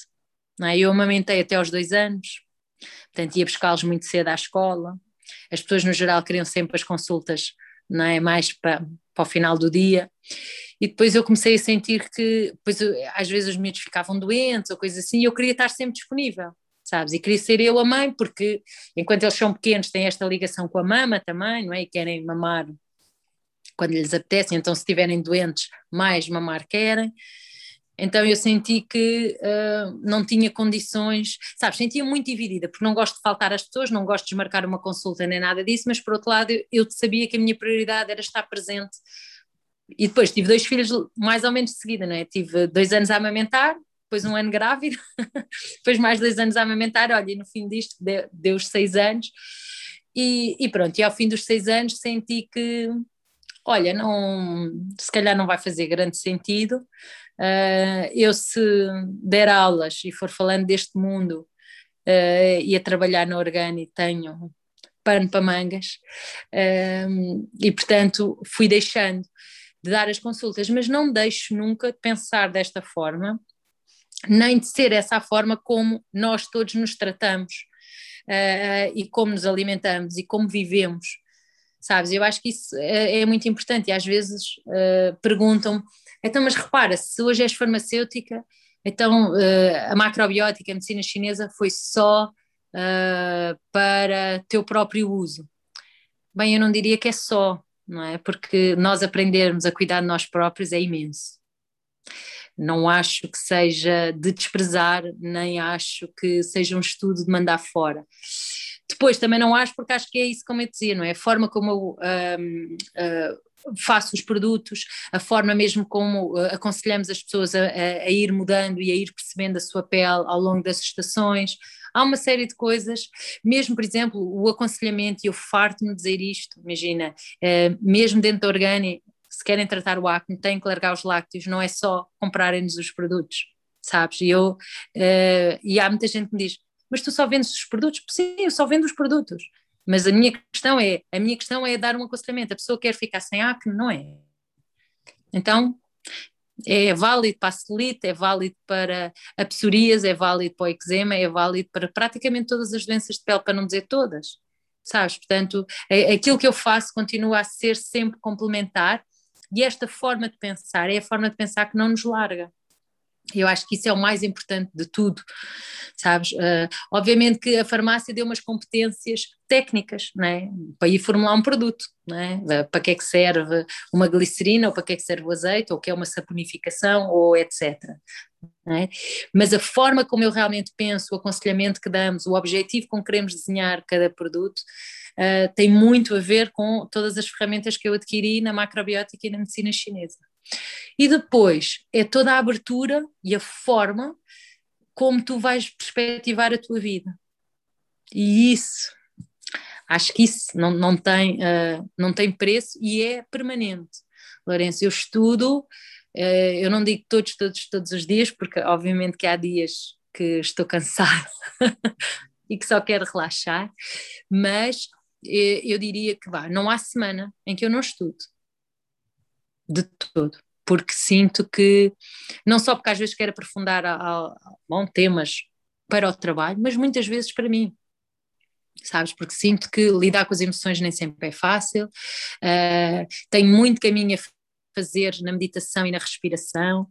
[0.59, 0.79] não é?
[0.79, 2.43] eu amamentei até aos dois anos,
[3.13, 4.99] portanto ia buscá-los muito cedo à escola,
[5.51, 7.55] as pessoas no geral queriam sempre as consultas,
[7.89, 8.85] não é, mais para,
[9.15, 10.11] para o final do dia,
[10.81, 12.79] e depois eu comecei a sentir que, depois,
[13.15, 16.53] às vezes os miúdos ficavam doentes ou coisas assim, e eu queria estar sempre disponível
[16.91, 17.15] sabes?
[17.15, 18.63] E queria ser eu a mãe, porque
[18.97, 21.83] enquanto eles são pequenos têm esta ligação com a mama também, não é?
[21.83, 22.67] E querem mamar
[23.77, 27.15] quando lhes apetece, então se estiverem doentes, mais mamar querem.
[27.97, 33.17] Então eu senti que uh, não tinha condições, sabes, sentia muito dividida, porque não gosto
[33.17, 36.15] de faltar às pessoas, não gosto de desmarcar uma consulta nem nada disso, mas por
[36.15, 38.99] outro lado eu, eu sabia que a minha prioridade era estar presente.
[39.99, 42.25] E depois tive dois filhos mais ou menos de seguida, não é?
[42.25, 43.77] Tive dois anos a amamentar,
[44.11, 44.99] depois um ano grávida,
[45.79, 48.97] depois mais dois anos a amamentar, olha, e no fim disto deu, deu os seis
[48.97, 49.31] anos,
[50.15, 52.89] e, e, pronto, e ao fim dos seis anos senti que,
[53.65, 54.69] olha, não,
[54.99, 56.79] se calhar não vai fazer grande sentido,
[57.39, 58.61] uh, eu se
[59.23, 61.47] der aulas e for falando deste mundo
[62.09, 64.51] uh, e a trabalhar na Organi tenho
[65.05, 65.99] pano para mangas,
[66.53, 69.23] uh, e portanto fui deixando
[69.83, 73.41] de dar as consultas, mas não deixo nunca de pensar desta forma,
[74.29, 77.53] nem de ser essa a forma como nós todos nos tratamos
[78.29, 81.19] uh, e como nos alimentamos e como vivemos,
[81.81, 82.13] sabes?
[82.13, 85.83] Eu acho que isso é, é muito importante e às vezes uh, perguntam
[86.23, 88.45] então, mas repara, se hoje és farmacêutica,
[88.85, 92.31] então uh, a macrobiótica, a medicina chinesa foi só
[93.73, 95.45] para teu próprio uso.
[96.33, 98.17] Bem, eu não diria que é só, não é?
[98.17, 101.41] Porque nós aprendermos a cuidar de nós próprios é imenso
[102.61, 108.05] não acho que seja de desprezar, nem acho que seja um estudo de mandar fora.
[108.89, 111.13] Depois também não acho, porque acho que é isso como eu dizia, não é?
[111.13, 111.97] A forma como eu
[112.39, 118.03] um, uh, faço os produtos, a forma mesmo como uh, aconselhamos as pessoas a, a,
[118.03, 121.57] a, ir mudando e a ir percebendo a sua pele ao longo das estações.
[121.95, 123.09] Há uma série de coisas,
[123.43, 128.49] mesmo, por exemplo, o aconselhamento, e eu farto-me dizer isto, imagina, uh, mesmo dentro da
[128.49, 129.03] Organi,
[129.41, 132.91] se querem tratar o acne, têm que largar os lácteos, não é só comprarem-nos os
[132.91, 133.47] produtos,
[133.81, 134.21] sabes?
[134.21, 136.59] E eu, uh, e há muita gente que me diz,
[136.91, 138.03] mas tu só vendes os produtos?
[138.11, 139.43] Sim, eu só vendo os produtos.
[139.87, 142.53] Mas a minha questão é, a minha questão é dar um aconselhamento.
[142.53, 144.19] A pessoa quer ficar sem acne, não é?
[145.33, 145.75] Então,
[146.67, 151.15] é válido para a celulite, é válido para a psoríase, é válido para o eczema,
[151.15, 154.37] é válido para praticamente todas as doenças de pele, para não dizer todas,
[154.85, 155.17] sabes?
[155.17, 155.65] Portanto,
[156.13, 159.03] aquilo que eu faço continua a ser sempre complementar
[159.55, 162.53] e esta forma de pensar é a forma de pensar que não nos larga.
[163.35, 165.23] Eu acho que isso é o mais importante de tudo,
[165.97, 166.33] sabes?
[166.33, 170.49] Uh, obviamente que a farmácia deu umas competências técnicas, né?
[170.79, 172.43] Para ir formular um produto, né?
[172.71, 175.73] Para que é que serve uma glicerina, ou para que é que serve o azeite,
[175.73, 177.79] ou o que é uma saponificação, ou etc.
[178.67, 178.89] É?
[179.35, 183.05] Mas a forma como eu realmente penso, o aconselhamento que damos, o objetivo com que
[183.05, 184.63] queremos desenhar cada produto,
[185.19, 189.31] uh, tem muito a ver com todas as ferramentas que eu adquiri na macrobiótica e
[189.31, 190.19] na medicina chinesa.
[190.99, 194.15] E depois é toda a abertura e a forma
[194.95, 197.15] como tu vais perspectivar a tua vida.
[198.13, 198.93] E isso,
[199.89, 204.01] acho que isso não, não, tem, uh, não tem preço e é permanente.
[204.47, 205.61] Lourenço, eu estudo,
[206.17, 210.41] uh, eu não digo todos, todos, todos os dias, porque obviamente que há dias que
[210.41, 211.31] estou cansada
[212.51, 213.73] e que só quero relaxar,
[214.29, 214.89] mas
[215.23, 218.17] eu diria que vá, não há semana em que eu não estudo.
[219.69, 221.93] De todo, porque sinto que,
[222.47, 225.43] não só porque às vezes quero aprofundar a, a, temas
[225.89, 227.75] para o trabalho, mas muitas vezes para mim,
[228.83, 229.13] sabes?
[229.13, 234.17] Porque sinto que lidar com as emoções nem sempre é fácil, uh, tenho muito caminho
[234.17, 234.23] a
[234.75, 236.83] fazer na meditação e na respiração,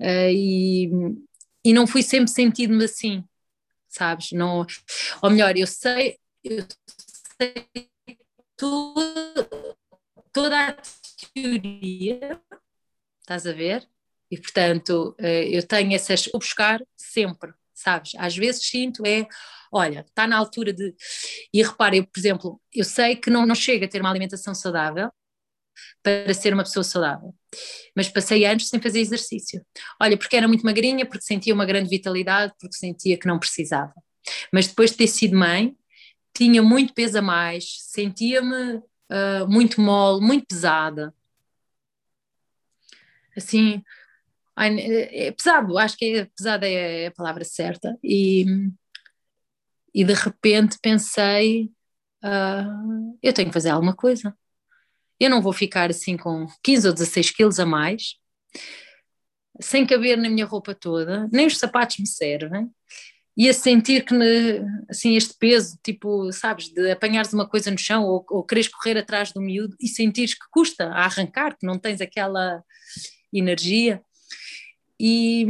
[0.00, 0.90] uh, e,
[1.64, 3.24] e não fui sempre sentido-me assim,
[3.88, 4.32] sabes?
[4.32, 4.66] Não,
[5.22, 6.64] ou melhor, eu sei, eu
[7.40, 7.88] sei
[10.32, 10.76] toda a
[11.32, 12.40] teoria,
[13.20, 13.88] estás a ver?
[14.30, 18.12] E portanto, uh, eu tenho essas, o buscar sempre, sabes?
[18.16, 19.26] Às vezes sinto é,
[19.72, 20.94] olha, está na altura de.
[21.52, 24.54] E repara, eu, por exemplo, eu sei que não, não chega a ter uma alimentação
[24.54, 25.10] saudável
[26.02, 27.34] para ser uma pessoa saudável,
[27.96, 29.64] mas passei anos sem fazer exercício.
[30.00, 33.94] Olha, porque era muito magrinha, porque sentia uma grande vitalidade, porque sentia que não precisava.
[34.52, 35.76] Mas depois de ter sido mãe,
[36.38, 41.12] tinha muito peso a mais, sentia-me uh, muito mole, muito pesada.
[43.36, 43.82] Assim,
[44.56, 47.98] é pesado, acho que é, pesada é a palavra certa.
[48.04, 48.44] E,
[49.92, 51.72] e de repente pensei:
[52.24, 54.32] uh, eu tenho que fazer alguma coisa.
[55.18, 58.14] Eu não vou ficar assim com 15 ou 16 quilos a mais,
[59.60, 62.70] sem caber na minha roupa toda, nem os sapatos me servem,
[63.38, 64.14] e a sentir que
[64.90, 68.98] assim este peso, tipo, sabes, de apanhares uma coisa no chão ou, ou queres correr
[68.98, 72.64] atrás do miúdo e sentires que custa a arrancar, que não tens aquela
[73.32, 74.02] energia.
[74.98, 75.46] E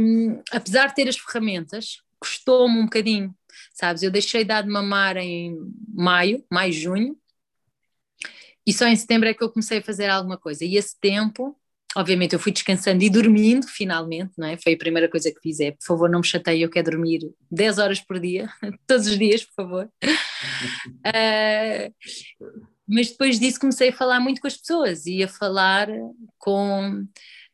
[0.51, 3.35] apesar de ter as ferramentas, custou-me um bocadinho,
[3.73, 4.03] sabes?
[4.03, 5.57] Eu deixei de dar de mamar em
[5.91, 7.17] maio, maio, junho,
[8.67, 10.63] e só em setembro é que eu comecei a fazer alguma coisa.
[10.63, 11.58] E esse tempo,
[11.95, 14.57] obviamente, eu fui descansando e dormindo, finalmente, não é?
[14.57, 17.21] Foi a primeira coisa que fiz: é, por favor, não me chateie, eu quero dormir
[17.51, 18.49] 10 horas por dia,
[18.87, 19.89] todos os dias, por favor.
[21.05, 21.93] uh,
[22.87, 25.87] mas depois disso comecei a falar muito com as pessoas e a falar
[26.37, 27.05] com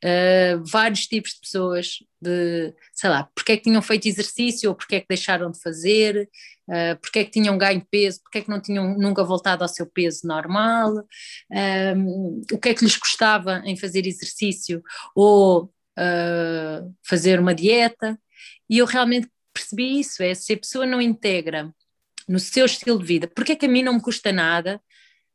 [0.03, 4.75] uh, vários tipos de pessoas, de, sei lá, porque é que tinham feito exercício ou
[4.75, 6.29] porque é que deixaram de fazer,
[6.67, 9.69] uh, porque é que tinham ganho peso, porque é que não tinham nunca voltado ao
[9.69, 10.93] seu peso normal,
[11.95, 14.83] um, o que é que lhes custava em fazer exercício
[15.15, 18.19] ou uh, fazer uma dieta,
[18.69, 21.73] e eu realmente percebi isso, é se a pessoa não integra
[22.27, 24.81] no seu estilo de vida, porque é que a mim não me custa nada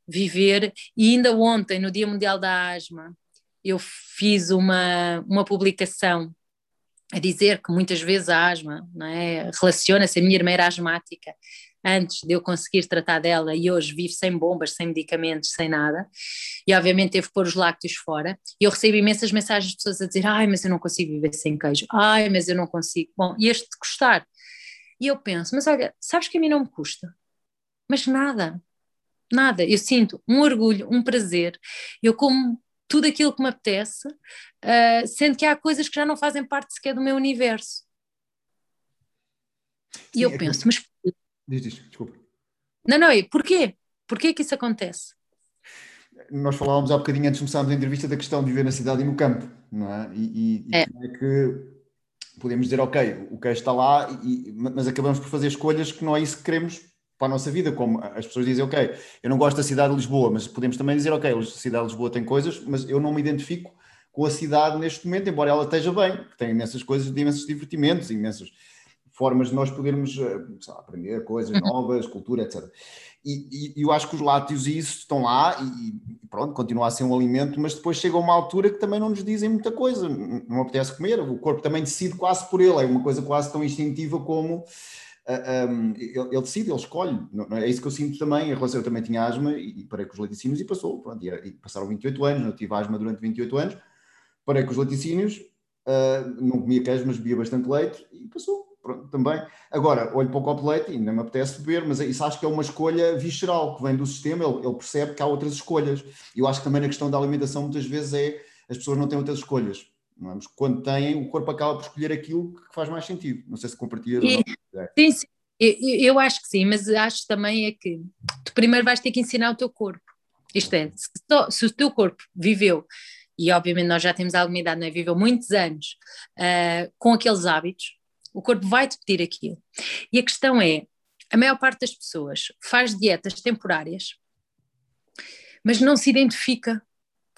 [0.06, 3.16] viver, e ainda ontem, no Dia Mundial da Asma,
[3.64, 6.34] eu fiz uma, uma publicação
[7.12, 11.34] a dizer que muitas vezes a asma é, relaciona-se, a minha irmã era asmática
[11.84, 16.08] antes de eu conseguir tratar dela e hoje vive sem bombas, sem medicamentos, sem nada,
[16.66, 20.00] e obviamente teve que pôr os lácteos fora, e eu recebo imensas mensagens de pessoas
[20.00, 23.10] a dizer, ai, mas eu não consigo viver sem queijo, ai, mas eu não consigo,
[23.16, 24.26] bom, e este custar,
[25.00, 27.12] e eu penso, mas olha, sabes que a mim não me custa,
[27.88, 28.62] mas nada,
[29.32, 31.58] nada, eu sinto um orgulho, um prazer,
[32.02, 32.60] eu como
[32.90, 36.74] tudo aquilo que me apetece, uh, sendo que há coisas que já não fazem parte
[36.74, 37.84] sequer do meu universo.
[40.12, 40.66] E Sim, eu é penso, que...
[40.66, 41.14] mas.
[41.46, 42.18] Diz, diz, desculpa.
[42.86, 43.76] Não, não, e porquê?
[44.08, 45.14] Porquê que isso acontece?
[46.32, 49.02] Nós falávamos há bocadinho antes de começarmos a entrevista da questão de viver na cidade
[49.02, 50.10] e no campo, não é?
[50.12, 50.86] E, e, é.
[50.86, 51.80] como é que
[52.40, 56.16] podemos dizer, ok, o queijo está lá, e, mas acabamos por fazer escolhas que não
[56.16, 56.89] é isso que queremos
[57.20, 59.96] para a nossa vida, como as pessoas dizem, ok, eu não gosto da cidade de
[59.96, 63.12] Lisboa, mas podemos também dizer, ok, a cidade de Lisboa tem coisas, mas eu não
[63.12, 63.74] me identifico
[64.10, 68.50] com a cidade neste momento, embora ela esteja bem, tem imensas coisas, imensos divertimentos, imensas
[69.12, 71.60] formas de nós podermos eh, lá, aprender coisas uhum.
[71.60, 72.64] novas, cultura, etc.
[73.22, 76.90] E, e, eu acho que os lácteos e isso estão lá e, pronto, continua a
[76.90, 80.08] ser um alimento, mas depois chega uma altura que também não nos dizem muita coisa,
[80.08, 83.62] não apetece comer, o corpo também decide quase por ele, é uma coisa quase tão
[83.62, 84.64] instintiva como
[85.68, 87.18] um, ele, ele, decide, ele escolhe.
[87.32, 88.50] Não, não, é isso que eu sinto também.
[88.50, 91.00] Em relação, eu também tinha asma e, e parei com os laticínios e passou.
[91.00, 93.76] Pronto, e, e, passaram 28 anos, eu tive asma durante 28 anos,
[94.44, 98.68] parei com os laticínios, uh, não comia queijo, mas bebia bastante leite e passou.
[98.82, 99.40] Pronto, também.
[99.70, 102.40] Agora, olho para o copo de leite e ainda me apetece beber, mas isso acho
[102.40, 105.52] que é uma escolha visceral que vem do sistema, ele, ele percebe que há outras
[105.52, 106.02] escolhas.
[106.34, 109.06] E eu acho que também na questão da alimentação muitas vezes é as pessoas não
[109.06, 109.90] têm outras escolhas.
[110.20, 110.34] É?
[110.34, 113.42] Mas quando têm, o corpo acaba por escolher aquilo que faz mais sentido.
[113.48, 114.38] Não sei se compartilhas ou não.
[114.38, 114.59] É.
[114.98, 115.26] Sim, sim.
[115.58, 118.00] Eu, eu, acho que sim, mas acho também é que
[118.44, 120.02] tu primeiro vais ter que ensinar o teu corpo.
[120.54, 121.10] Isto é, se,
[121.50, 122.86] se o teu corpo viveu,
[123.38, 124.90] e obviamente nós já temos alguma idade, não é?
[124.90, 125.96] Viveu muitos anos
[126.38, 127.96] uh, com aqueles hábitos,
[128.32, 129.62] o corpo vai-te pedir aquilo.
[130.12, 130.86] E a questão é,
[131.30, 134.14] a maior parte das pessoas faz dietas temporárias,
[135.64, 136.82] mas não se identifica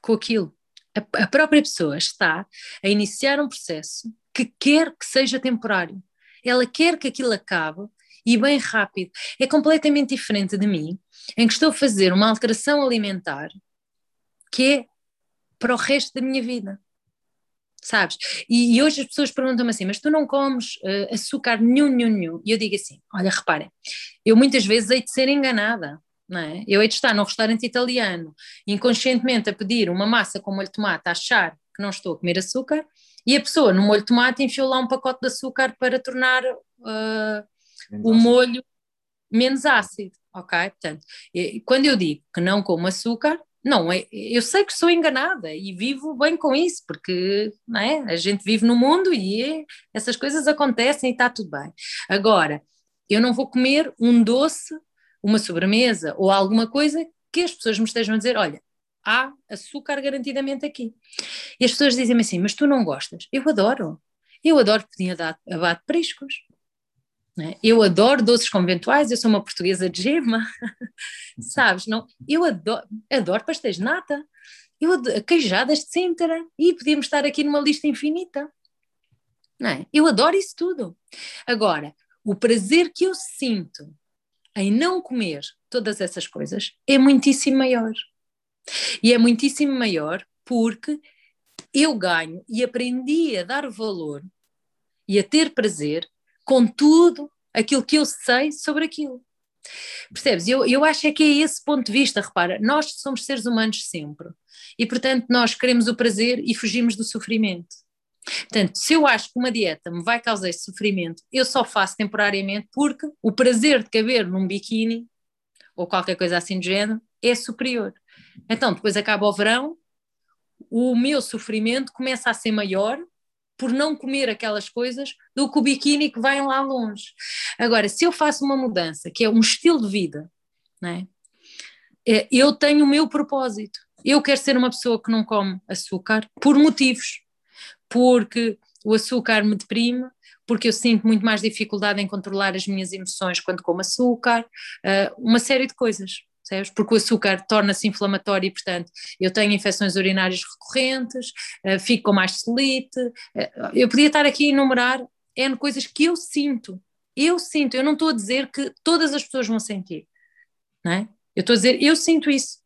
[0.01, 0.57] com aquilo.
[0.97, 2.47] A, a própria pessoa está
[2.83, 6.03] a iniciar um processo que quer que seja temporário.
[6.45, 7.89] Ela quer que aquilo acabe
[8.25, 9.11] e bem rápido.
[9.41, 10.99] É completamente diferente de mim,
[11.37, 13.49] em que estou a fazer uma alteração alimentar
[14.53, 14.85] que é
[15.59, 16.79] para o resto da minha vida.
[17.83, 18.17] sabes?
[18.49, 22.11] E, e, hoje as pessoas perguntam-me assim, mas tu não comes uh, açúcar nenhum, nenhum,
[22.11, 22.43] nenhum?
[22.45, 23.71] E eu digo assim, olha, reparem,
[24.25, 26.63] eu muitas vezes hei de ser enganada, não é?
[26.69, 28.35] Eu hei de estar num restaurante italiano,
[28.67, 32.19] inconscientemente a pedir uma massa com molho de tomate, a achar que não estou a
[32.19, 32.85] comer açúcar,
[33.27, 36.43] e a pessoa no molho de tomate enfiou lá um pacote de açúcar para tornar
[36.45, 37.47] uh,
[38.03, 38.63] o molho
[39.31, 40.71] menos ácido, ok?
[40.71, 41.05] Portanto,
[41.65, 45.73] quando eu digo que não como açúcar, não, é, eu sei que sou enganada e
[45.73, 48.13] vivo bem com isso, porque não é?
[48.13, 51.73] a gente vive no mundo e essas coisas acontecem e está tudo bem.
[52.09, 52.61] Agora,
[53.09, 54.75] eu não vou comer um doce,
[55.23, 58.61] uma sobremesa ou alguma coisa que as pessoas me estejam a dizer: olha,
[59.05, 60.95] há açúcar garantidamente aqui.
[61.59, 63.29] E as pessoas dizem-me assim: mas tu não gostas?
[63.33, 64.01] Eu adoro.
[64.43, 66.35] Eu adoro pudim abate priscos.
[67.37, 67.55] Né?
[67.63, 70.47] Eu adoro doces conventuais, eu sou uma portuguesa de gema,
[71.41, 71.87] sabes?
[71.87, 74.23] Não, eu adoro, adoro pastéis de nata,
[74.79, 78.53] eu adoro, queijadas de Sintra, e podíamos estar aqui numa lista infinita.
[79.59, 79.87] Não é?
[79.93, 80.97] Eu adoro isso tudo.
[81.47, 83.95] Agora, o prazer que eu sinto
[84.55, 87.93] em não comer todas essas coisas é muitíssimo maior.
[89.03, 91.01] E é muitíssimo maior porque
[91.73, 94.23] eu ganho e aprendi a dar valor
[95.09, 96.09] e a ter prazer
[96.45, 99.25] com tudo aquilo que eu sei sobre aquilo.
[100.13, 100.49] Percebes?
[100.49, 103.89] Eu, eu acho é que é esse ponto de vista, repara, nós somos seres humanos
[103.89, 104.29] sempre
[104.79, 107.69] e, portanto, nós queremos o prazer e fugimos do sofrimento.
[108.25, 111.97] Portanto, se eu acho que uma dieta me vai causar esse sofrimento, eu só faço
[111.97, 115.07] temporariamente porque o prazer de caber num biquíni
[115.75, 117.93] ou qualquer coisa assim do género é superior.
[118.49, 119.77] Então, depois acaba o verão,
[120.71, 122.99] o meu sofrimento começa a ser maior
[123.57, 127.13] por não comer aquelas coisas do que o biquíni que vai lá longe.
[127.59, 130.31] Agora, se eu faço uma mudança, que é um estilo de vida,
[130.81, 131.07] né,
[132.31, 133.79] eu tenho o meu propósito.
[134.05, 137.21] Eu quero ser uma pessoa que não come açúcar por motivos.
[137.89, 140.05] Porque o açúcar me deprime,
[140.47, 145.15] porque eu sinto muito mais dificuldade em controlar as minhas emoções quando como açúcar, uh,
[145.17, 146.23] uma série de coisas
[146.75, 151.33] Porque o açúcar torna-se inflamatório e, portanto, eu tenho infecções urinárias recorrentes,
[151.65, 153.01] uh, fico com mais celite.
[153.01, 155.01] Uh, eu podia estar aqui a enumerar
[155.37, 156.81] N coisas que eu sinto.
[157.17, 160.07] Eu sinto, eu não estou a dizer que todas as pessoas vão sentir,
[160.85, 161.09] não é?
[161.37, 162.63] Eu estou a dizer, eu sinto isso.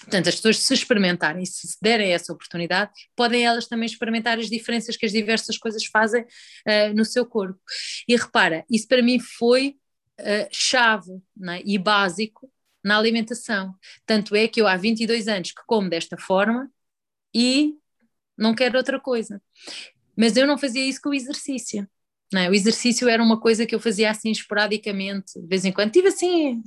[0.00, 4.96] Portanto, as pessoas se experimentarem, se derem essa oportunidade, podem elas também experimentar as diferenças
[4.96, 7.60] que as diversas coisas fazem uh, no seu corpo.
[8.08, 9.76] E repara, isso para mim foi
[10.20, 11.12] uh, chave
[11.50, 11.62] é?
[11.64, 12.50] e básico
[12.88, 13.74] na alimentação.
[14.06, 16.70] Tanto é que eu há 22 anos que como desta forma
[17.34, 17.74] e
[18.36, 19.40] não quero outra coisa.
[20.16, 21.88] Mas eu não fazia isso com o exercício.
[22.32, 22.50] Não é?
[22.50, 25.92] O exercício era uma coisa que eu fazia assim esporadicamente, de vez em quando.
[25.92, 26.62] Tive assim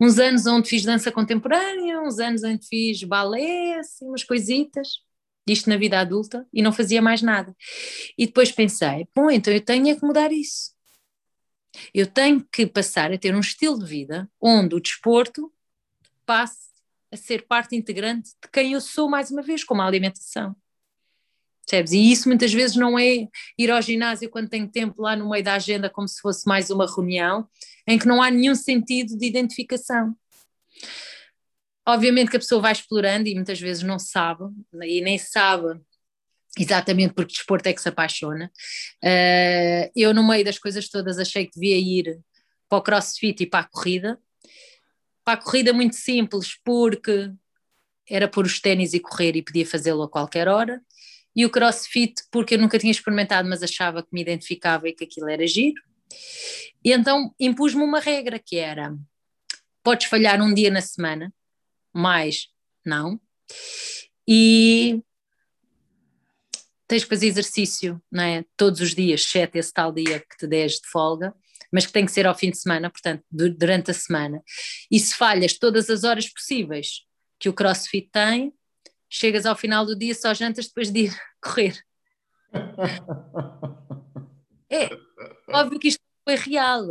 [0.00, 4.88] uns anos onde fiz dança contemporânea, uns anos onde fiz balé, assim, umas coisitas,
[5.48, 7.54] isto na vida adulta, e não fazia mais nada.
[8.18, 10.73] E depois pensei, bom, então eu tenho é que mudar isso.
[11.92, 15.52] Eu tenho que passar a ter um estilo de vida onde o desporto
[16.26, 16.68] passe
[17.12, 20.54] a ser parte integrante de quem eu sou, mais uma vez, como a alimentação.
[21.64, 21.92] Percebes?
[21.92, 25.42] E isso muitas vezes não é ir ao ginásio quando tenho tempo lá no meio
[25.42, 27.48] da agenda, como se fosse mais uma reunião,
[27.86, 30.14] em que não há nenhum sentido de identificação.
[31.86, 34.44] Obviamente que a pessoa vai explorando e muitas vezes não sabe,
[34.82, 35.80] e nem sabe
[36.58, 38.50] exatamente porque desporto é que se apaixona.
[39.02, 42.20] Uh, eu, no meio das coisas todas, achei que devia ir
[42.68, 44.18] para o crossfit e para a corrida.
[45.24, 47.32] Para a corrida, muito simples, porque
[48.08, 50.80] era pôr os ténis e correr e podia fazê-lo a qualquer hora.
[51.34, 55.04] E o crossfit, porque eu nunca tinha experimentado, mas achava que me identificava e que
[55.04, 55.82] aquilo era giro.
[56.84, 58.96] E então impus-me uma regra que era:
[59.82, 61.32] podes falhar um dia na semana,
[61.92, 62.48] mais
[62.84, 63.20] não.
[64.28, 65.02] E
[66.94, 68.44] tens que fazer exercício não é?
[68.56, 71.34] todos os dias, exceto esse tal dia que te des de folga,
[71.72, 74.40] mas que tem que ser ao fim de semana, portanto, durante a semana.
[74.88, 77.04] E se falhas todas as horas possíveis
[77.40, 78.54] que o CrossFit tem,
[79.10, 81.76] chegas ao final do dia só jantas depois de ir correr.
[84.70, 84.88] É,
[85.52, 86.88] óbvio que isto foi real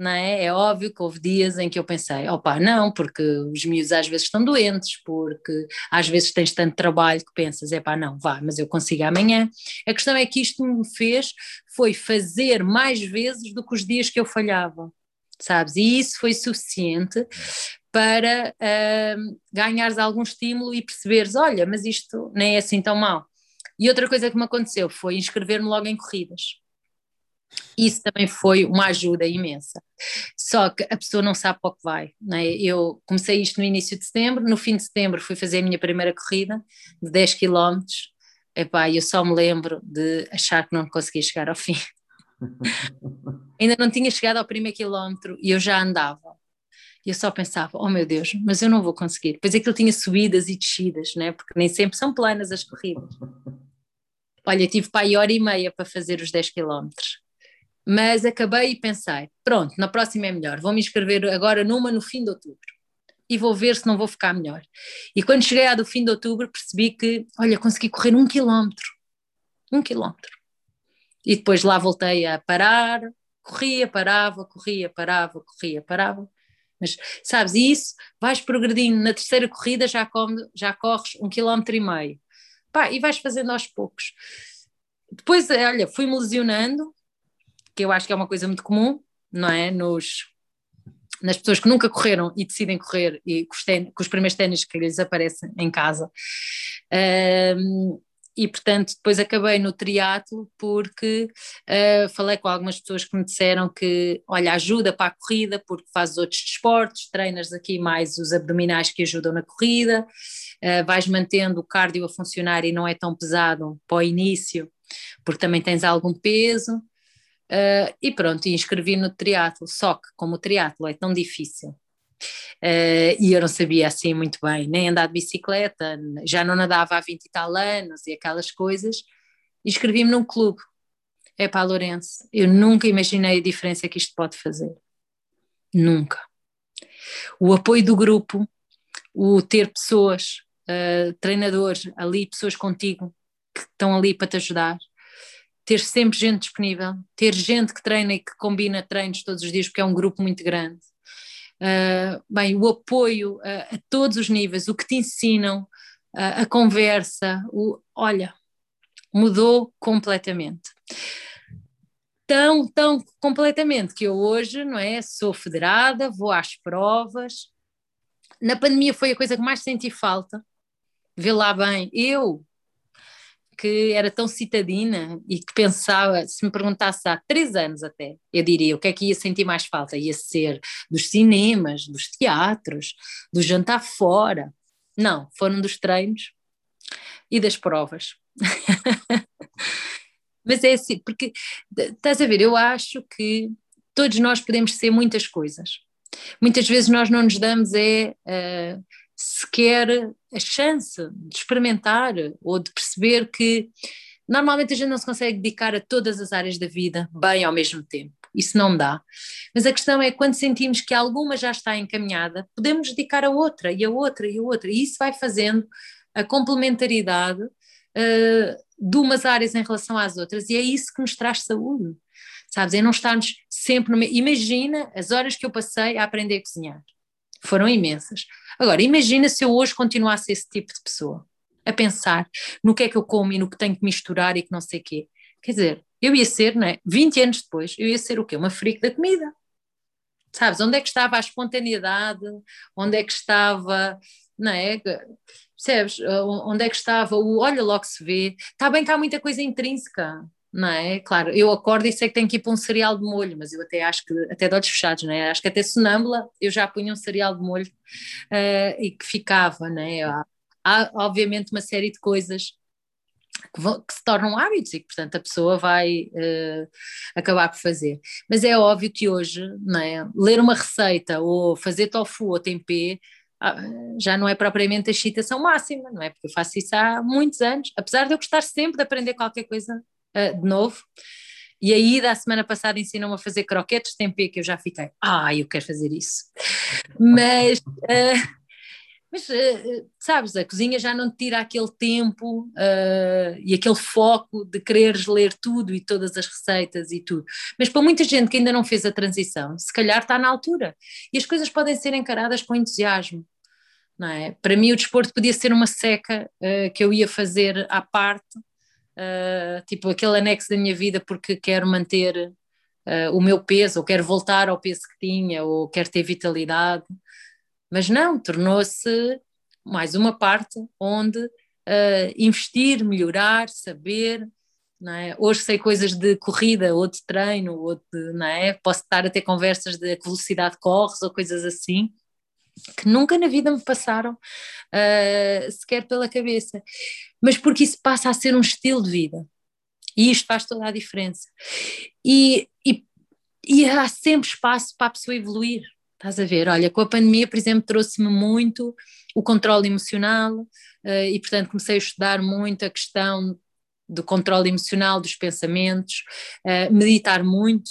[0.00, 0.44] não é?
[0.44, 4.08] É óbvio que houve dias em que eu pensei, opá, não, porque os miúdos às
[4.08, 8.40] vezes estão doentes, porque às vezes tens tanto trabalho que pensas, é pá, não, vá,
[8.42, 9.50] mas eu consigo amanhã.
[9.86, 11.32] A questão é que isto me fez
[11.74, 14.90] foi fazer mais vezes do que os dias que eu falhava,
[15.40, 15.76] sabes?
[15.76, 17.26] E isso foi suficiente
[17.90, 23.26] para uh, ganhares algum estímulo e perceberes, olha, mas isto nem é assim tão mal.
[23.78, 26.58] E outra coisa que me aconteceu foi inscrever-me logo em corridas
[27.76, 29.82] isso também foi uma ajuda imensa.
[30.36, 32.12] Só que a pessoa não sabe para o que vai.
[32.32, 32.54] É?
[32.56, 35.78] Eu comecei isto no início de setembro, no fim de setembro fui fazer a minha
[35.78, 36.62] primeira corrida
[37.02, 37.80] de 10 km
[38.58, 41.76] epá, eu só me lembro de achar que não conseguia chegar ao fim.
[43.60, 46.36] Ainda não tinha chegado ao primeiro quilómetro e eu já andava.
[47.06, 49.34] E eu só pensava, oh meu Deus, mas eu não vou conseguir.
[49.34, 51.30] Depois aquilo tinha subidas e descidas, né?
[51.30, 53.08] porque nem sempre são planas as corridas.
[54.44, 57.20] Olha, tive para aí hora e meia para fazer os 10 quilómetros.
[57.90, 60.60] Mas acabei e pensei, pronto, na próxima é melhor.
[60.60, 62.58] Vou me inscrever agora numa no fim de outubro.
[63.30, 64.60] E vou ver se não vou ficar melhor.
[65.16, 68.84] E quando cheguei à do fim de outubro, percebi que, olha, consegui correr um quilómetro.
[69.72, 70.30] Um quilómetro.
[71.24, 73.00] E depois lá voltei a parar,
[73.42, 76.28] corria, parava, corria, parava, corria, parava.
[76.78, 79.02] Mas, sabes, e isso vais progredindo.
[79.02, 82.20] Na terceira corrida já, come, já corres um quilómetro e meio.
[82.70, 84.12] Pá, e vais fazendo aos poucos.
[85.10, 86.94] Depois, olha, fui-me lesionando,
[87.78, 89.00] que eu acho que é uma coisa muito comum,
[89.32, 89.70] não é?
[89.70, 90.26] Nos,
[91.22, 93.62] nas pessoas que nunca correram e decidem correr e com os,
[93.94, 96.10] com os primeiros ténis que lhes aparecem em casa.
[97.56, 98.00] Um,
[98.36, 101.28] e portanto depois acabei no triatlo porque
[101.68, 105.86] uh, falei com algumas pessoas que me disseram que olha ajuda para a corrida porque
[105.94, 110.04] fazes outros desportos, treinas aqui mais os abdominais que ajudam na corrida,
[110.64, 114.68] uh, vais mantendo o cardio a funcionar e não é tão pesado para o início
[115.24, 116.82] porque também tens algum peso
[117.50, 121.74] uh, e pronto, inscrevi no triatlo, só que como o triatlo é tão difícil
[122.62, 126.96] Uh, e eu não sabia assim muito bem, nem andar de bicicleta, já não nadava
[126.96, 129.04] há 20 e tal anos e aquelas coisas.
[129.64, 130.60] Inscrevi-me num clube.
[131.36, 132.28] É para Lourenço.
[132.32, 134.74] Eu nunca imaginei a diferença que isto pode fazer.
[135.72, 136.18] Nunca.
[137.38, 138.48] O apoio do grupo,
[139.14, 143.14] o ter pessoas, uh, treinadores ali, pessoas contigo
[143.54, 144.78] que estão ali para te ajudar,
[145.68, 149.68] ter sempre gente disponível, ter gente que treina e que combina treinos todos os dias,
[149.68, 150.80] porque é um grupo muito grande
[151.58, 155.62] uh, bem, o apoio a, a, todos os níveis, o que te ensinam,
[156.16, 158.34] uh, a conversa, o, olha,
[159.12, 160.70] mudou completamente.
[162.26, 167.50] Tão, tão completamente que eu hoje, não é, sou federada, vou às provas.
[168.40, 170.44] Na pandemia foi a coisa que mais senti falta,
[171.16, 172.44] vê lá bem, eu
[173.58, 178.44] que era tão citadina e que pensava, se me perguntasse há três anos até, eu
[178.44, 179.96] diria o que é que ia sentir mais falta?
[179.96, 182.94] Ia ser dos cinemas, dos teatros,
[183.32, 184.54] do jantar fora.
[184.96, 186.32] Não, foram dos treinos
[187.28, 188.14] e das provas.
[190.44, 191.32] Mas é assim, porque
[191.76, 193.50] estás a ver, eu acho que
[193.92, 195.80] todos nós podemos ser muitas coisas.
[196.40, 198.84] Muitas vezes nós não nos damos é uh,
[199.28, 203.68] sequer a chance de experimentar ou de perceber que
[204.26, 207.52] normalmente a gente não se consegue dedicar a todas as áreas da vida bem ao
[207.52, 208.14] mesmo tempo.
[208.34, 209.02] Isso não dá.
[209.54, 213.70] Mas a questão é quando sentimos que alguma já está encaminhada, podemos dedicar a outra
[213.70, 214.70] e a outra e a outra.
[214.70, 215.66] E isso vai fazendo
[216.14, 220.48] a complementaridade uh, de umas áreas em relação às outras.
[220.48, 221.94] E é isso que nos traz saúde.
[222.50, 222.74] Sabes?
[222.74, 224.02] É não estarmos sempre no.
[224.02, 226.82] Imagina as horas que eu passei a aprender a cozinhar
[227.40, 228.26] foram imensas.
[228.58, 231.26] Agora, imagina se eu hoje continuasse esse tipo de pessoa,
[231.64, 232.28] a pensar
[232.64, 234.60] no que é que eu como e no que tenho que misturar e que não
[234.60, 235.08] sei o quê.
[235.42, 236.78] Quer dizer, eu ia ser, não é?
[236.84, 238.36] 20 anos depois, eu ia ser o quê?
[238.36, 239.32] Uma freak da comida.
[240.32, 240.60] Sabes?
[240.60, 242.24] Onde é que estava a espontaneidade?
[242.76, 243.98] Onde é que estava,
[244.38, 244.78] não é?
[245.56, 245.98] Percebes?
[246.44, 248.36] Onde é que estava o olha logo se vê?
[248.38, 251.00] Está bem que há muita coisa intrínseca, não é?
[251.00, 253.52] Claro, eu acordo e sei que tenho que ir para um cereal de molho, mas
[253.52, 255.30] eu até acho que, até de olhos fechados, não é?
[255.30, 259.68] Acho que até sonâmbula eu já punha um cereal de molho uh, e que ficava,
[259.68, 260.02] não é?
[260.02, 260.24] Há,
[260.64, 262.52] há, obviamente uma série de coisas
[263.54, 266.68] que, vão, que, se tornam hábitos e que, portanto, a pessoa vai uh,
[267.14, 268.00] acabar por fazer.
[268.28, 270.08] Mas é óbvio que hoje, não é?
[270.14, 273.00] Ler uma receita ou fazer tofu ou tempê
[273.40, 273.56] ah,
[274.00, 276.10] já não é propriamente a excitação máxima, não é?
[276.10, 279.44] Porque eu faço isso há muitos anos, apesar de eu gostar sempre de aprender qualquer
[279.44, 279.80] coisa
[280.18, 280.82] uh, de novo.
[281.60, 284.90] E aí, da semana passada, ensinam-me a fazer croquetes de tempê, que eu já fiquei,
[285.02, 286.24] ah, eu quero fazer isso.
[286.98, 288.28] Mas, uh,
[289.10, 294.44] mas uh, sabes, a cozinha já não te tira aquele tempo uh, e aquele foco
[294.44, 297.24] de quereres ler tudo e todas as receitas e tudo.
[297.58, 300.76] Mas para muita gente que ainda não fez a transição, se calhar está na altura.
[301.12, 303.26] E as coisas podem ser encaradas com entusiasmo.
[303.98, 304.36] Não é?
[304.40, 306.30] Para mim, o desporto podia ser uma seca
[306.72, 308.38] que eu ia fazer à parte
[308.98, 312.32] uh, tipo aquele anexo da minha vida porque quero manter
[312.86, 316.84] uh, o meu peso, ou quero voltar ao peso que tinha, ou quero ter vitalidade.
[317.70, 319.20] Mas não, tornou-se
[319.64, 324.28] mais uma parte onde uh, investir, melhorar, saber.
[324.80, 325.16] É?
[325.18, 328.54] Hoje sei coisas de corrida ou de treino, ou de, não é?
[328.54, 331.92] posso estar a ter conversas de que velocidade corres ou coisas assim.
[332.76, 336.62] Que nunca na vida me passaram uh, sequer pela cabeça,
[337.20, 339.26] mas porque isso passa a ser um estilo de vida.
[339.96, 341.28] E isto faz toda a diferença.
[342.04, 342.84] E, e,
[343.46, 345.62] e há sempre espaço para a pessoa evoluir.
[345.94, 346.48] Estás a ver?
[346.48, 348.74] Olha, com a pandemia, por exemplo, trouxe-me muito
[349.14, 353.36] o controle emocional uh, e, portanto, comecei a estudar muito a questão
[353.88, 356.04] do controle emocional dos pensamentos,
[356.46, 357.68] uh, meditar muito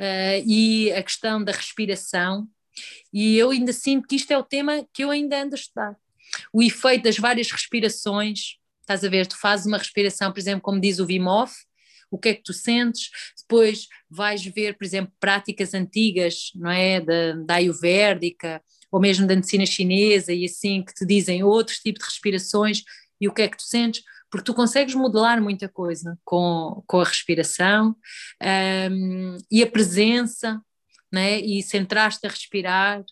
[0.00, 2.48] uh, e a questão da respiração.
[3.12, 5.96] E eu ainda sinto que isto é o tema que eu ainda ando a estudar.
[6.52, 9.26] O efeito das várias respirações, estás a ver?
[9.26, 11.52] Tu fazes uma respiração, por exemplo, como diz o Wim Hof,
[12.10, 17.00] o que é que tu sentes, depois vais ver, por exemplo, práticas antigas, não é,
[17.00, 22.00] da, da ayurvédica, ou mesmo da medicina chinesa e assim, que te dizem outros tipos
[22.00, 22.82] de respirações
[23.20, 27.00] e o que é que tu sentes, porque tu consegues modelar muita coisa com, com
[27.00, 27.96] a respiração
[28.90, 30.60] um, e a presença,
[31.12, 31.40] né?
[31.40, 33.02] e centraste a respirar,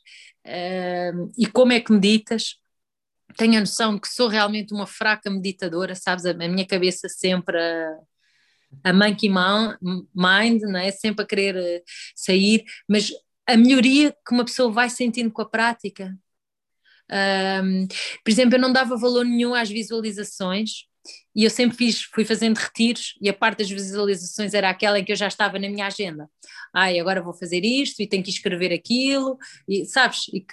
[0.47, 2.57] um, e como é que meditas,
[3.37, 7.59] tenho a noção de que sou realmente uma fraca meditadora, sabes, a, minha cabeça sempre
[7.59, 7.99] a,
[8.85, 10.91] a monkey mind, não é?
[10.91, 11.83] sempre a querer eh,
[12.15, 13.13] sair, mas
[13.47, 16.17] a melhoria que uma pessoa vai sentindo com a prática.
[17.11, 17.87] Um,
[18.25, 20.87] por exemplo, eu não dava valor nenhum às visualizações
[21.35, 25.05] e eu sempre fiz, fui fazendo retiros e a parte das visualizações era aquela em
[25.05, 26.29] que eu já estava na minha agenda.
[26.75, 29.39] Ai, agora vou fazer isto e tenho que escrever aquilo,
[29.69, 30.29] e sabes?
[30.33, 30.45] E,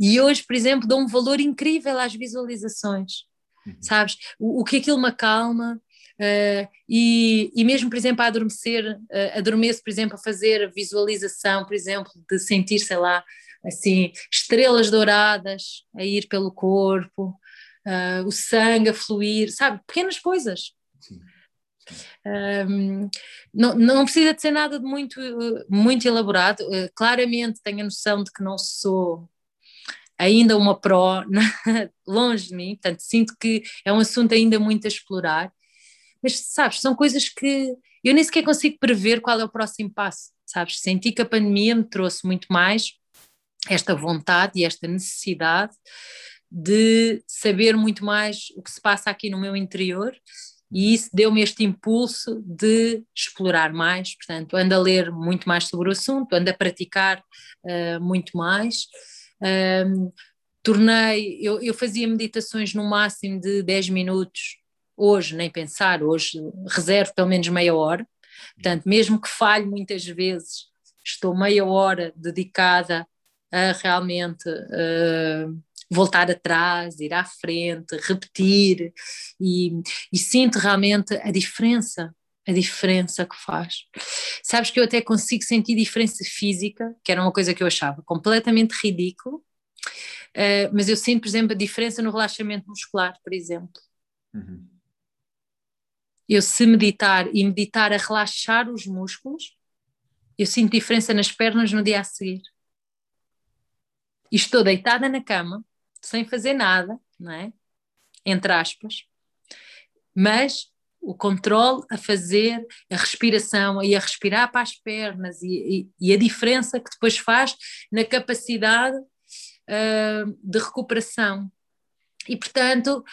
[0.00, 3.24] e hoje, por exemplo, dou um valor incrível às visualizações,
[3.66, 3.76] uhum.
[3.80, 4.16] sabes?
[4.38, 5.80] O, o que aquilo me acalma,
[6.18, 11.66] Uh, e, e mesmo, por exemplo, a adormecer, uh, adormeço, por exemplo, a fazer visualização,
[11.66, 13.22] por exemplo, de sentir, sei lá,
[13.64, 17.38] assim, estrelas douradas a ir pelo corpo,
[17.86, 19.80] uh, o sangue a fluir, sabe?
[19.86, 20.72] Pequenas coisas.
[21.00, 21.20] Sim.
[22.68, 23.08] Um,
[23.54, 25.20] não, não precisa de ser nada de muito,
[25.68, 26.60] muito elaborado.
[26.62, 29.28] Uh, claramente tenho a noção de que não sou
[30.18, 31.22] ainda uma pró,
[32.06, 35.52] longe de mim, portanto sinto que é um assunto ainda muito a explorar,
[36.22, 40.30] mas sabes, são coisas que eu nem sequer consigo prever qual é o próximo passo,
[40.46, 40.80] sabes?
[40.80, 42.92] Senti que a pandemia me trouxe muito mais
[43.68, 45.76] esta vontade e esta necessidade
[46.50, 50.14] de saber muito mais o que se passa aqui no meu interior
[50.70, 55.88] e isso deu-me este impulso de explorar mais, portanto, ando a ler muito mais sobre
[55.88, 57.22] o assunto, ando a praticar
[57.64, 58.86] uh, muito mais.
[59.40, 60.12] Um,
[60.62, 64.58] tornei, eu, eu fazia meditações no máximo de 10 minutos,
[64.96, 68.06] hoje nem pensar, hoje reservo pelo menos meia hora,
[68.54, 70.66] portanto, mesmo que falhe muitas vezes,
[71.04, 73.06] estou meia hora dedicada
[73.52, 78.92] a realmente uh, voltar atrás, ir à frente, repetir,
[79.40, 79.80] e,
[80.12, 82.14] e sinto realmente a diferença
[82.46, 83.86] a diferença que faz.
[84.42, 88.02] Sabes que eu até consigo sentir diferença física, que era uma coisa que eu achava
[88.02, 93.82] completamente ridículo, uh, mas eu sinto, por exemplo, a diferença no relaxamento muscular, por exemplo.
[94.32, 94.64] Uhum.
[96.28, 99.56] Eu se meditar e meditar a relaxar os músculos,
[100.38, 102.42] eu sinto diferença nas pernas no dia a seguir.
[104.30, 105.64] E estou deitada na cama,
[106.06, 107.52] sem fazer nada, não é?
[108.24, 109.04] Entre aspas,
[110.14, 110.68] mas
[111.00, 116.12] o controle a fazer, a respiração e a respirar para as pernas e, e, e
[116.12, 117.56] a diferença que depois faz
[117.92, 121.50] na capacidade uh, de recuperação.
[122.28, 123.04] E portanto,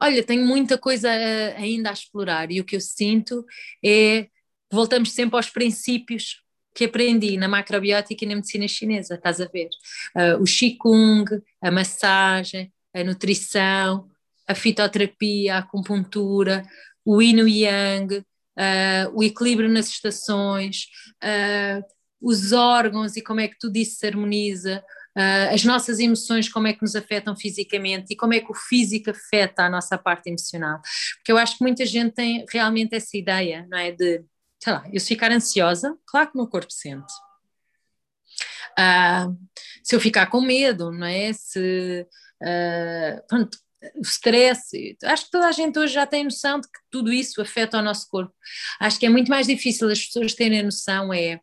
[0.00, 3.44] olha, tenho muita coisa ainda a explorar e o que eu sinto
[3.84, 4.28] é
[4.70, 6.40] voltamos sempre aos princípios
[6.74, 9.68] que aprendi na macrobiótica e na medicina chinesa, estás a ver?
[10.16, 11.24] Uh, o Qigong,
[11.60, 14.08] a massagem, a nutrição,
[14.46, 16.62] a fitoterapia, a acupuntura,
[17.04, 18.24] o yin e yang, uh,
[19.14, 20.86] o equilíbrio nas estações,
[21.22, 21.84] uh,
[22.20, 24.84] os órgãos e como é que tudo isso se harmoniza,
[25.52, 29.10] as nossas emoções, como é que nos afetam fisicamente e como é que o físico
[29.10, 30.80] afeta a nossa parte emocional.
[31.16, 33.90] Porque eu acho que muita gente tem realmente essa ideia, não é?
[33.90, 34.22] De
[34.62, 37.12] sei lá, eu se ficar ansiosa, claro que o meu corpo sente.
[38.78, 39.36] Uh,
[39.82, 41.32] se eu ficar com medo, não é?
[41.32, 42.06] Se,
[42.42, 43.58] uh, pronto,
[43.96, 47.40] o stress, acho que toda a gente hoje já tem noção de que tudo isso
[47.40, 48.32] afeta o nosso corpo.
[48.78, 51.40] Acho que é muito mais difícil as pessoas terem a noção é,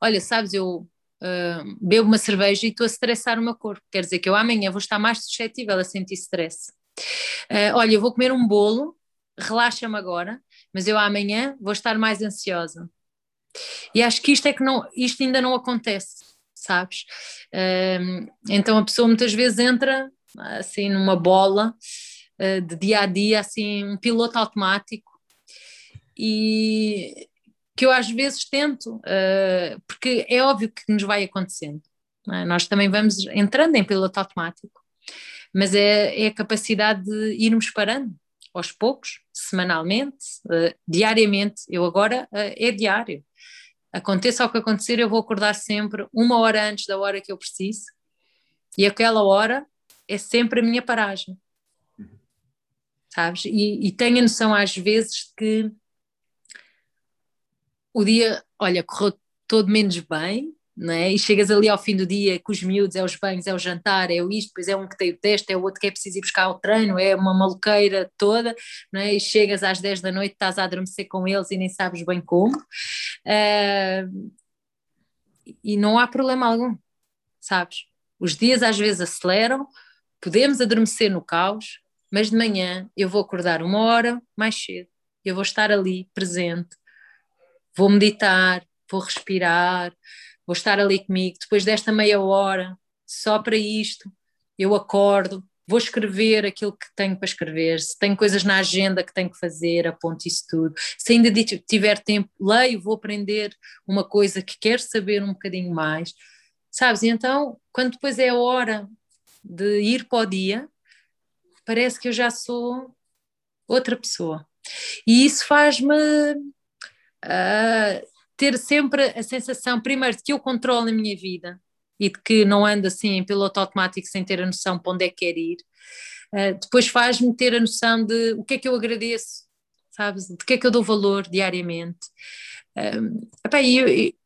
[0.00, 0.88] olha, sabes, eu
[1.22, 4.36] uh, bebo uma cerveja e estou a estressar o meu corpo, quer dizer que eu
[4.36, 6.72] amanhã vou estar mais suscetível a sentir stress.
[7.50, 8.96] Uh, olha, eu vou comer um bolo,
[9.38, 10.40] relaxa-me agora,
[10.72, 12.88] mas eu amanhã vou estar mais ansiosa.
[13.94, 17.04] E acho que isto é que não, isto ainda não acontece, sabes?
[18.48, 21.74] Então a pessoa muitas vezes entra assim numa bola
[22.40, 25.10] uh, de dia a dia, assim, um piloto automático,
[26.16, 27.28] e
[27.76, 31.82] que eu às vezes tento, uh, porque é óbvio que nos vai acontecendo.
[32.30, 32.44] É?
[32.44, 34.80] Nós também vamos entrando em piloto automático,
[35.54, 38.14] mas é, é a capacidade de irmos parando
[38.52, 41.62] aos poucos, semanalmente, uh, diariamente.
[41.68, 43.24] Eu agora uh, é diário.
[43.92, 47.36] Aconteça o que acontecer, eu vou acordar sempre uma hora antes da hora que eu
[47.36, 47.86] preciso,
[48.78, 49.66] e aquela hora
[50.06, 51.38] é sempre a minha paragem.
[53.08, 53.44] Sabes?
[53.44, 55.72] E, e tenho a noção às vezes que
[57.92, 61.12] o dia, olha, correu todo menos bem, não é?
[61.12, 63.58] E chegas ali ao fim do dia com os miúdos, é os banhos, é o
[63.58, 65.86] jantar, é o isto, depois é um que tem o teste, é o outro que
[65.86, 68.56] é preciso ir buscar o treino, é uma maluqueira toda,
[68.90, 69.12] não é?
[69.14, 72.20] E chegas às 10 da noite, estás a adormecer com eles e nem sabes bem
[72.20, 72.56] como.
[73.26, 74.30] Uh,
[75.62, 76.74] e não há problema algum,
[77.38, 77.84] sabes?
[78.18, 79.66] Os dias às vezes aceleram,
[80.18, 84.88] podemos adormecer no caos, mas de manhã eu vou acordar uma hora mais cedo,
[85.24, 86.74] eu vou estar ali presente,
[87.76, 89.94] vou meditar, vou respirar,
[90.50, 91.38] vou estar ali comigo.
[91.40, 92.76] Depois desta meia hora,
[93.06, 94.12] só para isto,
[94.58, 97.78] eu acordo, vou escrever aquilo que tenho para escrever.
[97.78, 100.74] Se tenho coisas na agenda que tenho que fazer, aponto isso tudo.
[100.98, 101.30] Se ainda
[101.68, 106.12] tiver tempo, leio, vou aprender uma coisa que quero saber um bocadinho mais.
[106.68, 107.04] Sabes?
[107.04, 108.88] E então, quando depois é a hora
[109.44, 110.68] de ir para o dia,
[111.64, 112.92] parece que eu já sou
[113.68, 114.44] outra pessoa.
[115.06, 116.52] E isso faz-me uh,
[118.40, 121.60] ter sempre a sensação, primeiro, de que eu controlo a minha vida
[122.00, 125.04] e de que não ando assim em piloto automático sem ter a noção para onde
[125.04, 125.58] é que quer ir.
[126.34, 129.44] Uh, depois faz-me ter a noção de o que é que eu agradeço,
[129.90, 130.26] sabes?
[130.26, 131.98] De que é que eu dou valor diariamente.
[132.74, 134.16] Um, epá, e,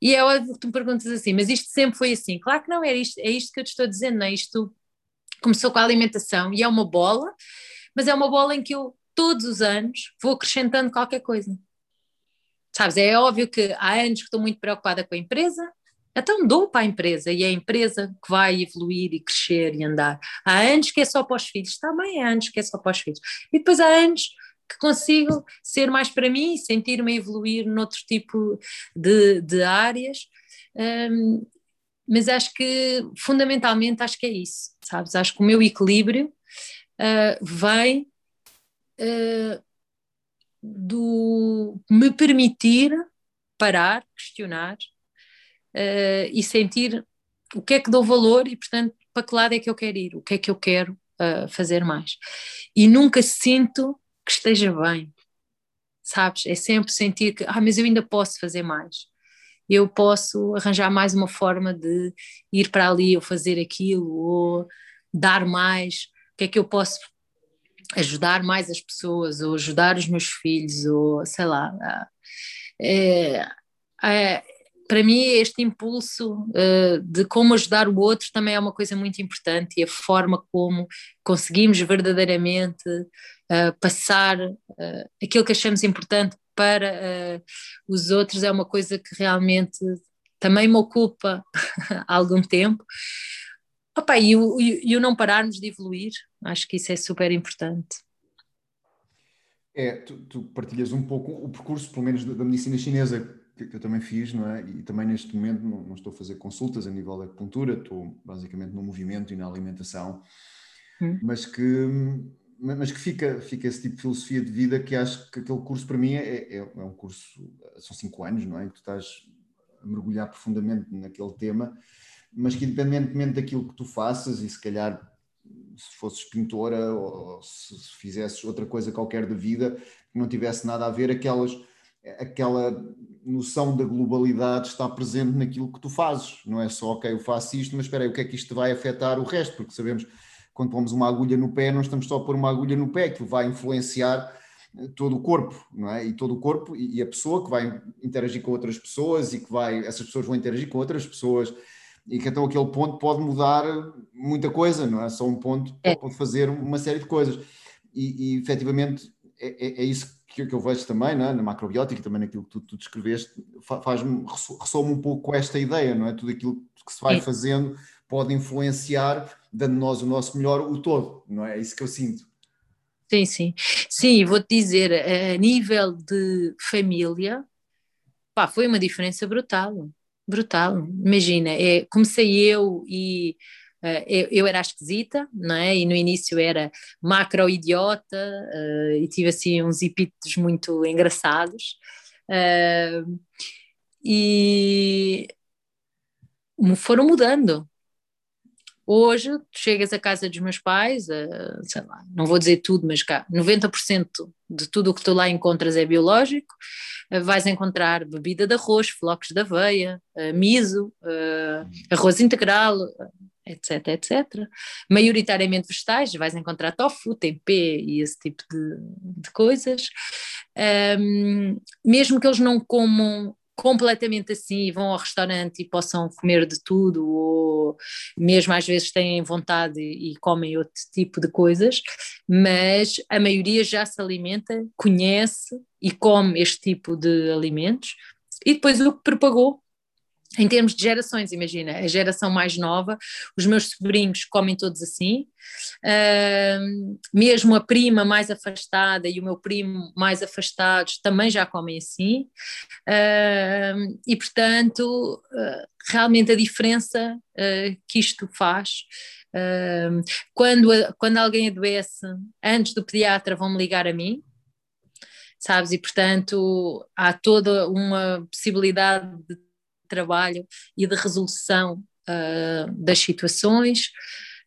[0.00, 2.40] e é óbvio que tu me perguntas assim, mas isto sempre foi assim?
[2.40, 4.32] Claro que não, é isto, é isto que eu te estou dizendo, não é?
[4.32, 4.74] Isto
[5.40, 7.32] começou com a alimentação e é uma bola,
[7.94, 11.56] mas é uma bola em que eu todos os anos vou acrescentando qualquer coisa.
[12.74, 15.62] Sabes, é óbvio que há anos que estou muito preocupada com a empresa,
[16.16, 19.84] então dou para a empresa e é a empresa que vai evoluir e crescer e
[19.84, 20.18] andar.
[20.44, 22.92] Há anos que é só para os filhos, também há anos que é só para
[22.92, 23.20] os filhos.
[23.52, 24.30] E depois há anos
[24.68, 28.58] que consigo ser mais para mim, sentir-me evoluir noutro tipo
[28.94, 30.28] de, de áreas.
[30.74, 31.46] Um,
[32.06, 35.14] mas acho que fundamentalmente acho que é isso, sabes?
[35.14, 38.06] Acho que o meu equilíbrio uh, vem
[39.00, 39.62] uh,
[40.62, 42.92] do me permitir
[43.58, 44.76] parar, questionar
[45.74, 47.04] uh, e sentir
[47.54, 49.98] o que é que dou valor e, portanto, para que lado é que eu quero
[49.98, 52.16] ir, o que é que eu quero uh, fazer mais.
[52.74, 55.12] E nunca sinto que esteja bem,
[56.02, 56.46] sabes?
[56.46, 59.06] É sempre sentir que, ah, mas eu ainda posso fazer mais.
[59.68, 62.12] Eu posso arranjar mais uma forma de
[62.52, 64.68] ir para ali ou fazer aquilo ou
[65.12, 66.08] dar mais.
[66.34, 66.98] O que é que eu posso
[67.96, 71.72] ajudar mais as pessoas ou ajudar os meus filhos ou sei lá
[72.80, 73.46] é,
[74.02, 74.42] é,
[74.88, 79.22] para mim este impulso uh, de como ajudar o outro também é uma coisa muito
[79.22, 80.86] importante e a forma como
[81.24, 87.42] conseguimos verdadeiramente uh, passar uh, aquilo que achamos importante para
[87.88, 89.78] os outros é uma coisa que realmente
[90.38, 91.42] também me ocupa
[92.06, 92.84] há algum tempo.
[93.96, 96.12] Opa, e o não pararmos de evoluir,
[96.44, 98.02] acho que isso é super importante.
[99.74, 103.66] É, tu, tu, partilhas um pouco o percurso, pelo menos da, da medicina chinesa, que,
[103.66, 104.60] que, eu também fiz, não é?
[104.62, 108.20] E também neste momento não, não, estou a fazer consultas a nível da acupuntura, estou
[108.24, 110.22] basicamente no movimento e na alimentação,
[111.00, 111.18] hum.
[111.22, 111.88] mas que
[112.64, 115.84] mas que fica, fica esse tipo de filosofia de vida que acho que aquele curso
[115.84, 117.20] para mim é, é, é um curso,
[117.78, 118.66] são cinco anos, não é?
[118.66, 119.26] Que tu estás
[119.82, 121.76] a mergulhar profundamente naquele tema
[122.32, 125.11] mas que independentemente daquilo que tu faças, e se calhar
[125.76, 129.76] se fosses pintora ou se fizesses outra coisa qualquer da vida,
[130.12, 131.52] que não tivesse nada a ver, aquelas,
[132.18, 132.84] aquela
[133.24, 136.38] noção da globalidade está presente naquilo que tu fazes.
[136.46, 138.54] Não é só, ok, eu faço isto, mas espera aí, o que é que isto
[138.54, 139.56] vai afetar o resto?
[139.56, 140.06] Porque sabemos
[140.52, 143.08] quando pomos uma agulha no pé, não estamos só a pôr uma agulha no pé,
[143.08, 144.40] que vai influenciar
[144.96, 146.04] todo o corpo, não é?
[146.04, 149.50] E todo o corpo e a pessoa que vai interagir com outras pessoas e que
[149.50, 151.54] vai, essas pessoas vão interagir com outras pessoas
[152.06, 153.64] e que então aquele ponto pode mudar
[154.12, 155.08] muita coisa, não é?
[155.08, 155.94] Só um ponto é.
[155.94, 157.44] pode fazer uma série de coisas.
[157.94, 161.34] E, e efetivamente é, é, é isso que, eu vejo também, não é?
[161.34, 163.30] na macrobiótica, também naquilo que tu, tu descreveste,
[163.82, 164.24] faz-me,
[164.60, 166.12] ressoa-me um pouco com esta ideia, não é?
[166.12, 167.76] Tudo aquilo que se vai fazendo
[168.08, 171.58] pode influenciar, dando nós o nosso melhor, o todo, não é?
[171.58, 172.26] É isso que eu sinto.
[173.10, 173.54] Sim, sim.
[173.90, 177.44] Sim, vou-te dizer, a nível de família,
[178.34, 179.90] pá, foi uma diferença brutal
[180.26, 180.78] brutal.
[180.86, 183.36] Imagina, é, comecei eu e
[183.82, 185.76] uh, eu, eu, era esquisita, não é?
[185.76, 186.70] E no início era
[187.00, 191.76] macro-idiota uh, e tive assim uns epítetos muito engraçados.
[192.28, 193.18] Uh,
[194.04, 195.28] e
[196.76, 197.68] foram mudando.
[198.94, 203.02] Hoje, chegas à casa dos meus pais, uh, sei lá, não vou dizer tudo, mas
[203.02, 204.06] cá, 90%
[204.50, 206.54] de tudo o que tu lá encontras é biológico.
[207.10, 210.92] Uh, vais encontrar bebida de arroz, flocos de aveia, uh, miso,
[211.90, 212.76] arroz integral,
[213.46, 214.26] etc, etc.
[214.90, 218.76] Maioritariamente vegetais, vais encontrar tofu, tempê e esse tipo de,
[219.22, 219.88] de coisas.
[221.00, 226.46] Um, mesmo que eles não comam completamente assim e vão ao restaurante e possam comer
[226.46, 227.76] de tudo, ou
[228.16, 231.82] mesmo às vezes têm vontade e, comem outro tipo de coisas,
[232.28, 237.94] mas a maioria já se alimenta, conhece e come este tipo de alimentos,
[238.44, 239.62] e depois o que propagou
[240.38, 242.96] em termos de gerações, imagina, a geração mais nova,
[243.36, 245.26] os meus sobrinhos comem todos assim,
[245.84, 251.78] uh, mesmo a prima mais afastada e o meu primo mais afastados também já comem
[251.78, 252.28] assim,
[252.88, 258.84] uh, e portanto, uh, realmente a diferença ah, que isto faz.
[260.32, 262.06] quando, quando alguém adoece,
[262.42, 264.22] antes do pediatra vão me ligar a mim,
[265.40, 265.72] sabes?
[265.72, 269.36] E portanto há toda uma possibilidade de
[269.92, 273.88] trabalho e de resolução uh, das situações,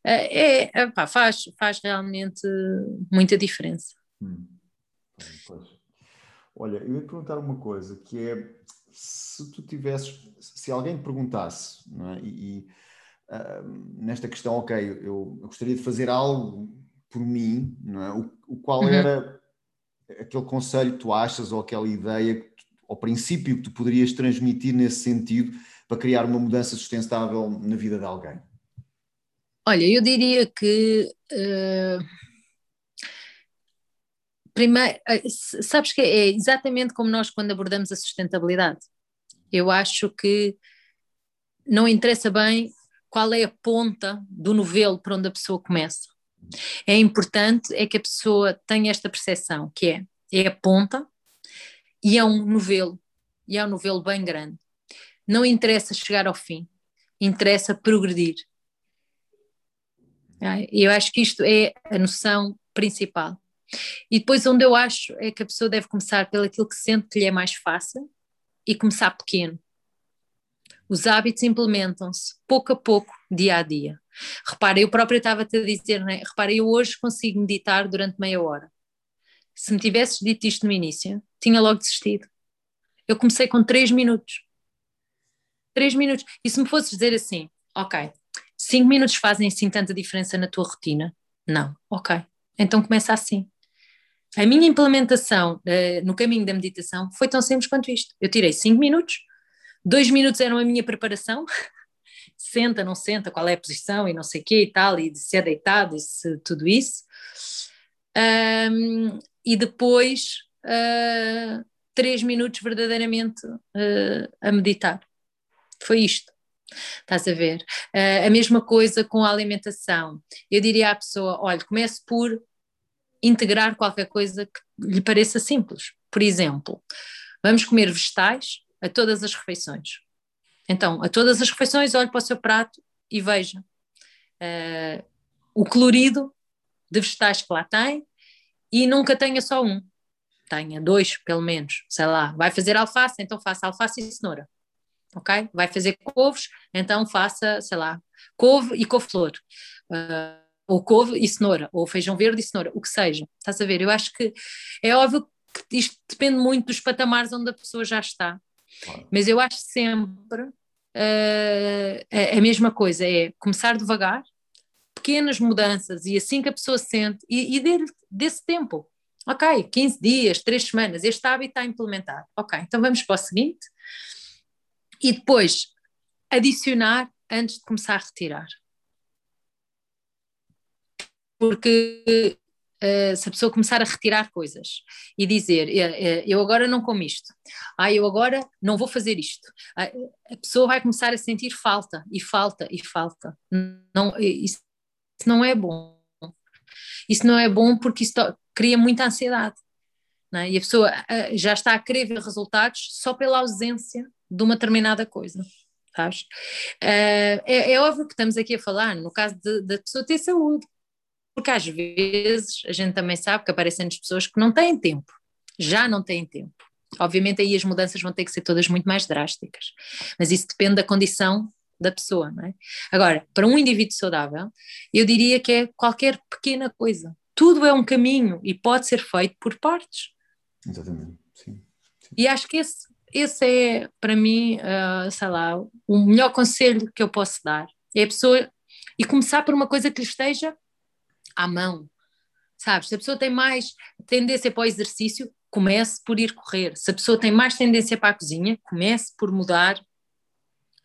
[0.06, 2.48] uh, é, epá, faz, faz realmente
[3.12, 3.94] muita diferença.
[4.20, 4.48] Hum.
[6.56, 8.56] Olha, eu ia perguntar uma coisa, que é
[8.92, 12.20] se tu tivesses, se alguém te perguntasse, é?
[12.24, 12.68] e, e
[13.30, 13.64] uh,
[13.98, 16.70] nesta questão, ok, eu, eu, gostaria de fazer algo
[17.10, 18.12] por mim, não é?
[18.12, 18.90] o, o qual uhum.
[18.90, 19.40] era
[20.20, 22.42] aquele conselho que tu achas ou aquela ideia
[22.88, 25.58] ao princípio que tu poderias transmitir nesse sentido
[25.88, 28.40] para criar uma mudança sustentável na vida de alguém?
[29.68, 32.06] Olha, eu diria que uh,
[34.56, 35.24] primeiro, eh,
[35.62, 38.80] sabes que é exatamente como nós quando abordamos a sustentabilidade.
[39.52, 40.56] Eu acho que
[41.68, 42.72] não interessa bem
[43.10, 46.08] qual é a ponta do novelo para onde a pessoa começa.
[46.88, 51.06] É importante é que a pessoa tenha esta percepção, que é, é a ponta,
[52.06, 53.00] e é um novelo,
[53.48, 54.60] e é um novelo bem grande.
[55.28, 56.70] Não interessa chegar ao fim,
[57.20, 58.36] interessa progredir.
[60.72, 63.42] E eu acho que isto é a noção principal.
[64.12, 67.08] E depois, onde eu acho é que a pessoa deve começar pelo aquilo que sente
[67.10, 68.08] que lhe é mais fácil
[68.68, 69.60] e começar pequeno.
[70.88, 74.00] Os hábitos implementam-se pouco a pouco, dia a dia.
[74.48, 76.18] Repara, eu própria estava-te a dizer, né?
[76.18, 78.72] repara, eu hoje consigo meditar durante meia hora.
[79.56, 82.28] Se me tivesses dito isto no início, tinha logo desistido.
[83.08, 84.44] Eu comecei com três minutos.
[85.74, 86.26] Três minutos.
[86.44, 88.12] E se me fosses dizer assim, ok,
[88.58, 91.16] cinco minutos fazem assim tanta diferença na tua rotina?
[91.48, 92.24] Não, ok.
[92.58, 93.50] Então começa assim.
[94.38, 98.14] A minha implementação uh, no caminho da meditação foi tão simples quanto isto.
[98.20, 99.20] Eu tirei cinco minutos,
[99.84, 101.46] dois minutos eram a minha preparação,
[102.36, 105.16] senta, não senta, qual é a posição e não sei o quê e tal, e
[105.16, 107.04] se é deitado e se tudo isso.
[108.18, 115.02] Um, e depois uh, três minutos verdadeiramente uh, a meditar.
[115.82, 116.34] Foi isto.
[117.00, 117.62] Estás a ver?
[117.96, 120.22] Uh, a mesma coisa com a alimentação.
[120.50, 122.42] Eu diria à pessoa: olha, comece por
[123.22, 125.94] integrar qualquer coisa que lhe pareça simples.
[126.12, 126.84] Por exemplo,
[127.44, 130.00] vamos comer vegetais a todas as refeições.
[130.68, 135.06] Então, a todas as refeições, olhe para o seu prato e veja uh,
[135.54, 136.34] o colorido
[136.92, 138.06] de vegetais que lá tem
[138.76, 139.82] e nunca tenha só um
[140.50, 144.48] tenha dois, pelo menos, sei lá, vai fazer alface, então faça alface e cenoura,
[145.16, 145.50] ok?
[145.54, 148.00] Vai fazer couves, então faça, sei lá,
[148.38, 149.32] couve e couve-flor,
[149.90, 153.66] uh, ou couve e cenoura, ou feijão verde e cenoura, o que seja, estás a
[153.66, 153.82] ver?
[153.82, 154.34] Eu acho que
[154.84, 155.28] é óbvio
[155.70, 158.40] que isto depende muito dos patamares onde a pessoa já está,
[158.84, 159.08] claro.
[159.12, 164.22] mas eu acho sempre uh, a, a mesma coisa, é começar devagar,
[165.06, 167.64] pequenas mudanças e assim que a pessoa sente, e, e
[168.10, 168.90] desse tempo,
[169.28, 172.28] Ok, 15 dias, 3 semanas, este hábito está implementado.
[172.38, 173.68] Ok, então vamos para o seguinte.
[175.02, 175.74] E depois
[176.30, 178.48] adicionar antes de começar a retirar.
[181.40, 182.38] Porque
[182.84, 184.84] uh, se a pessoa começar a retirar coisas
[185.18, 187.34] e dizer uh, uh, eu agora não como isto,
[187.80, 192.22] ah, eu agora não vou fazer isto, a pessoa vai começar a sentir falta e
[192.22, 193.36] falta e falta.
[193.94, 194.65] Não, isso
[195.26, 195.96] não é bom.
[197.08, 198.14] Isso não é bom porque isso
[198.54, 199.56] cria muita ansiedade.
[200.34, 200.50] É?
[200.50, 204.56] E a pessoa uh, já está a querer ver resultados só pela ausência de uma
[204.56, 205.42] determinada coisa.
[205.96, 206.22] Sabes?
[206.84, 210.68] Uh, é, é, óbvio que estamos aqui a falar no caso da pessoa ter saúde,
[211.34, 215.12] porque às vezes a gente também sabe que aparecem-nos pessoas que não têm tempo,
[215.58, 216.54] já não têm tempo.
[217.00, 219.74] Obviamente aí as mudanças vão ter que ser todas muito mais drásticas,
[220.20, 221.50] mas isso depende da condição
[221.80, 222.54] da pessoa, não é?
[222.92, 224.52] Agora, para um indivíduo saudável,
[224.94, 227.16] eu diria que é qualquer pequena coisa.
[227.34, 230.10] Tudo é um caminho e pode ser feito por partes.
[230.66, 231.62] Exatamente, sim.
[232.00, 232.10] sim.
[232.18, 235.58] E acho que esse, esse é, para mim, uh, sei lá,
[235.88, 237.68] o melhor conselho que eu posso dar.
[237.96, 238.50] É a pessoa.
[238.98, 240.56] E começar por uma coisa que lhe esteja
[241.36, 241.90] à mão.
[242.58, 242.88] Sabes?
[242.88, 243.74] Se a pessoa tem mais
[244.08, 246.76] tendência para o exercício, comece por ir correr.
[246.76, 249.82] Se a pessoa tem mais tendência para a cozinha, comece por mudar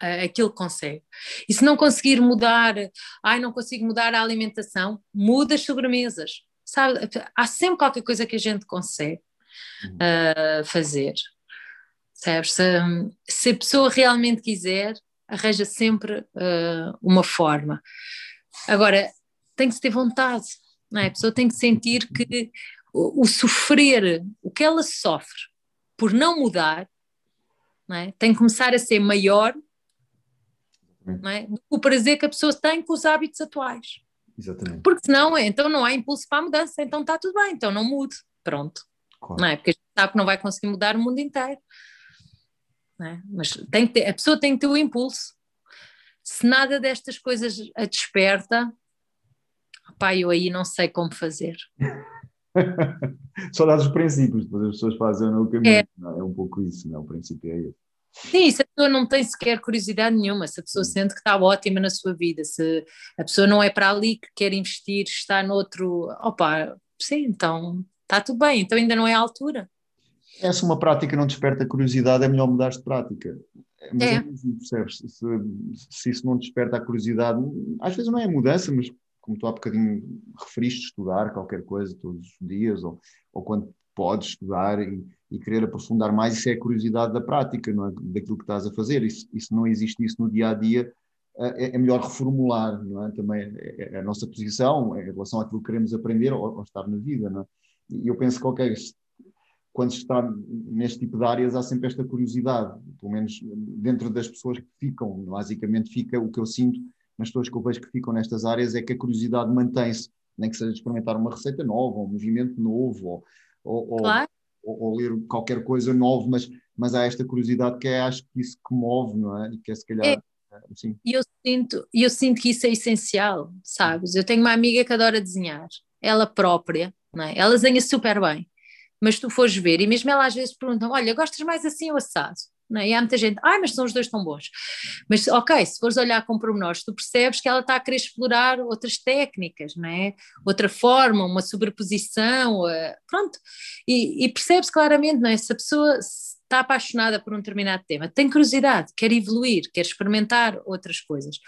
[0.01, 1.03] aquilo que consegue.
[1.49, 2.75] E se não conseguir mudar,
[3.23, 6.43] ai, não consigo mudar a alimentação, muda as sobremesas.
[6.65, 7.09] Sabe?
[7.37, 9.21] Há sempre qualquer coisa que a gente consegue
[9.87, 11.15] uh, fazer.
[12.15, 12.53] Sabes?
[12.53, 12.63] Se,
[13.29, 14.95] se, a pessoa realmente quiser,
[15.27, 17.83] arranja sempre uh, uma forma.
[18.69, 19.11] Agora,
[19.57, 20.47] tem que se ter vontade,
[20.91, 21.07] não é?
[21.07, 22.51] A pessoa tem que sentir que
[22.93, 25.51] o, o sofrer, o que ela sofre
[25.97, 26.89] por não mudar,
[27.87, 28.13] não é?
[28.19, 29.55] tem que começar a ser maior
[31.19, 31.49] não é?
[31.69, 34.01] o prazer que a pessoa tem com os hábitos atuais.
[34.39, 34.83] Exatamente.
[34.83, 37.85] Porque senão, então não há impulso para a mudança, então está tudo bem, então não
[37.85, 38.83] mude, pronto.
[39.21, 39.41] Claro.
[39.41, 39.57] Não é?
[39.57, 41.61] Porque a gente sabe que não vai conseguir mudar o mundo inteiro.
[43.03, 43.19] É?
[43.31, 45.35] Mas tem que ter, a pessoa tem que ter o impulso.
[46.23, 48.73] Se nada destas coisas a desperta,
[49.99, 51.57] pá, eu aí não sei como fazer.
[53.55, 55.75] Só dados os princípios, depois as pessoas fazem o caminho.
[55.75, 55.87] É.
[55.97, 57.01] Não, é um pouco isso, não?
[57.01, 57.03] É?
[57.03, 57.90] o princípio é esse.
[58.13, 61.37] Sim, se a pessoa não tem sequer curiosidade nenhuma, se a pessoa sente que está
[61.37, 62.85] ótima na sua vida, se
[63.19, 68.21] a pessoa não é para ali que quer investir, está noutro, opa, sim, então está
[68.21, 69.71] tudo bem, então ainda não é a altura.
[70.43, 73.39] É, se uma prática não desperta curiosidade, é melhor mudar de prática.
[73.93, 74.15] Mas é.
[74.17, 74.99] é percebes?
[74.99, 77.41] Se, se isso não desperta a curiosidade,
[77.81, 78.91] às vezes não é a mudança, mas
[79.21, 80.03] como tu há bocadinho
[80.39, 83.01] referiste, estudar qualquer coisa todos os dias, ou,
[83.33, 87.73] ou quando podes estudar e, e, querer aprofundar mais, isso é a curiosidade da prática,
[87.73, 87.93] não é?
[87.95, 89.03] daquilo que estás a fazer.
[89.03, 90.93] Isso, isso não existe isso no dia a dia,
[91.39, 93.11] é, é melhor reformular, não é?
[93.13, 96.97] Também é, é, a nossa posição em relação àquilo que queremos aprender ou, estar na
[96.97, 97.45] vida, não é?
[97.91, 98.75] E eu penso que, ok,
[99.73, 104.29] quando se está neste tipo de áreas há sempre esta curiosidade, pelo menos dentro das
[104.29, 106.79] pessoas que ficam, basicamente fica o que eu sinto
[107.21, 110.49] nas pessoas que eu vejo que ficam nestas áreas é que a curiosidade mantém-se, nem
[110.49, 113.23] que seja experimentar uma receita nova, um movimento novo,
[113.63, 114.29] ou, ou, claro.
[114.63, 118.41] Ou, ou, ler qualquer coisa nova, mas, mas há esta curiosidade que é, acho que
[118.41, 119.51] isso que move, não é?
[119.53, 120.07] E que é se calhar.
[120.07, 120.21] É.
[120.75, 120.99] Sim.
[121.05, 124.17] E eu sinto, eu sinto que isso é essencial, sabes?
[124.17, 125.69] Eu tenho uma amiga que adora desenhar,
[126.03, 127.39] ela própria, não é?
[127.39, 128.49] ela desenha super bem,
[129.01, 131.97] mas tu fores ver, e mesmo ela às vezes pergunta: Olha, gostas mais assim ou
[131.97, 132.35] assado?
[132.71, 132.89] Não é?
[132.89, 134.51] E há muita gente, ai, mas são os dois tão bons.
[135.09, 138.61] Mas, ok, se fores olhar com pormenores, tu percebes que ela está a querer explorar
[138.61, 140.15] outras técnicas, não é?
[140.47, 143.39] Outra forma, uma sobreposição, uh, pronto.
[143.89, 145.37] E, e percebes claramente, não é?
[145.37, 150.61] Se a pessoa está apaixonada por um determinado tema, tem curiosidade, quer evoluir, quer experimentar
[150.67, 151.39] outras coisas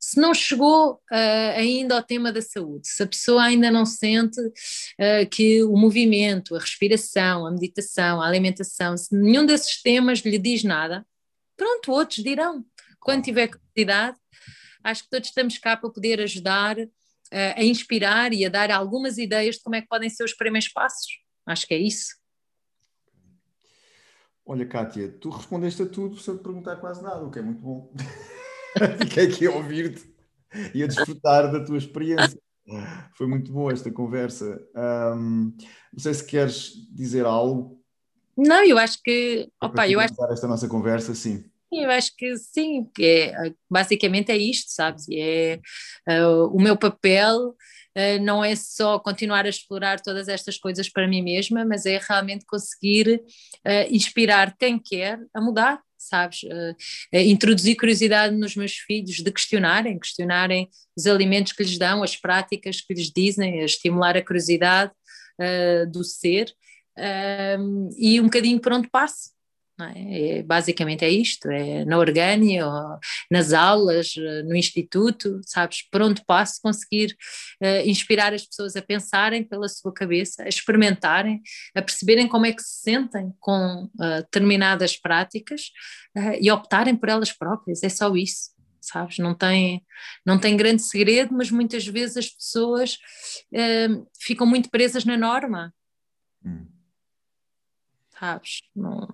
[0.00, 4.40] se não chegou uh, ainda ao tema da saúde, se a pessoa ainda não sente
[4.40, 10.38] uh, que o movimento, a respiração, a meditação, a alimentação, se nenhum desses temas lhe
[10.38, 11.06] diz nada,
[11.54, 12.64] pronto, outros dirão.
[12.98, 14.16] Quando tiver curiosidade,
[14.82, 16.88] acho que todos estamos cá para poder ajudar uh,
[17.30, 20.70] a inspirar e a dar algumas ideias de como é que podem ser os primeiros
[20.70, 21.18] passos.
[21.44, 22.18] Acho que é isso.
[24.46, 27.92] Olha, Kátia, tu respondeste a tudo sem perguntar quase nada, o que é muito bom.
[29.02, 30.10] Fiquei aqui a ouvir-te
[30.74, 32.38] e a desfrutar da tua experiência.
[33.16, 34.60] Foi muito boa esta conversa.
[34.76, 35.52] Um,
[35.92, 37.80] não sei se queres dizer algo.
[38.36, 39.48] Não, eu acho que.
[39.62, 41.44] Opa, eu acho esta nossa conversa, sim.
[41.72, 45.06] Eu acho que sim, que é, basicamente é isto, sabes?
[45.08, 45.60] É,
[46.08, 51.06] uh, o meu papel uh, não é só continuar a explorar todas estas coisas para
[51.06, 53.22] mim mesma, mas é realmente conseguir
[53.64, 55.80] uh, inspirar quem quer a mudar,
[56.10, 56.42] sabes?
[56.42, 56.76] Uh,
[57.12, 62.80] introduzir curiosidade nos meus filhos de questionarem, questionarem os alimentos que lhes dão, as práticas
[62.80, 64.92] que lhes dizem, estimular a curiosidade
[65.40, 66.52] uh, do ser
[67.96, 69.30] e um bocadinho por onde passo.
[69.84, 70.38] É?
[70.38, 72.66] É, basicamente é isto, é na Orgânia,
[73.30, 74.14] nas aulas,
[74.44, 77.16] no instituto, sabes, por onde passo conseguir
[77.62, 81.40] uh, inspirar as pessoas a pensarem pela sua cabeça, a experimentarem,
[81.74, 85.70] a perceberem como é que se sentem com uh, determinadas práticas
[86.16, 88.50] uh, e optarem por elas próprias, é só isso.
[88.82, 89.84] Sabes, não tem,
[90.24, 92.96] não tem grande segredo, mas muitas vezes as pessoas
[94.18, 95.74] ficam muito presas na norma.
[96.42, 96.66] Hum.
[98.18, 98.62] Sabes?
[98.74, 99.06] Não,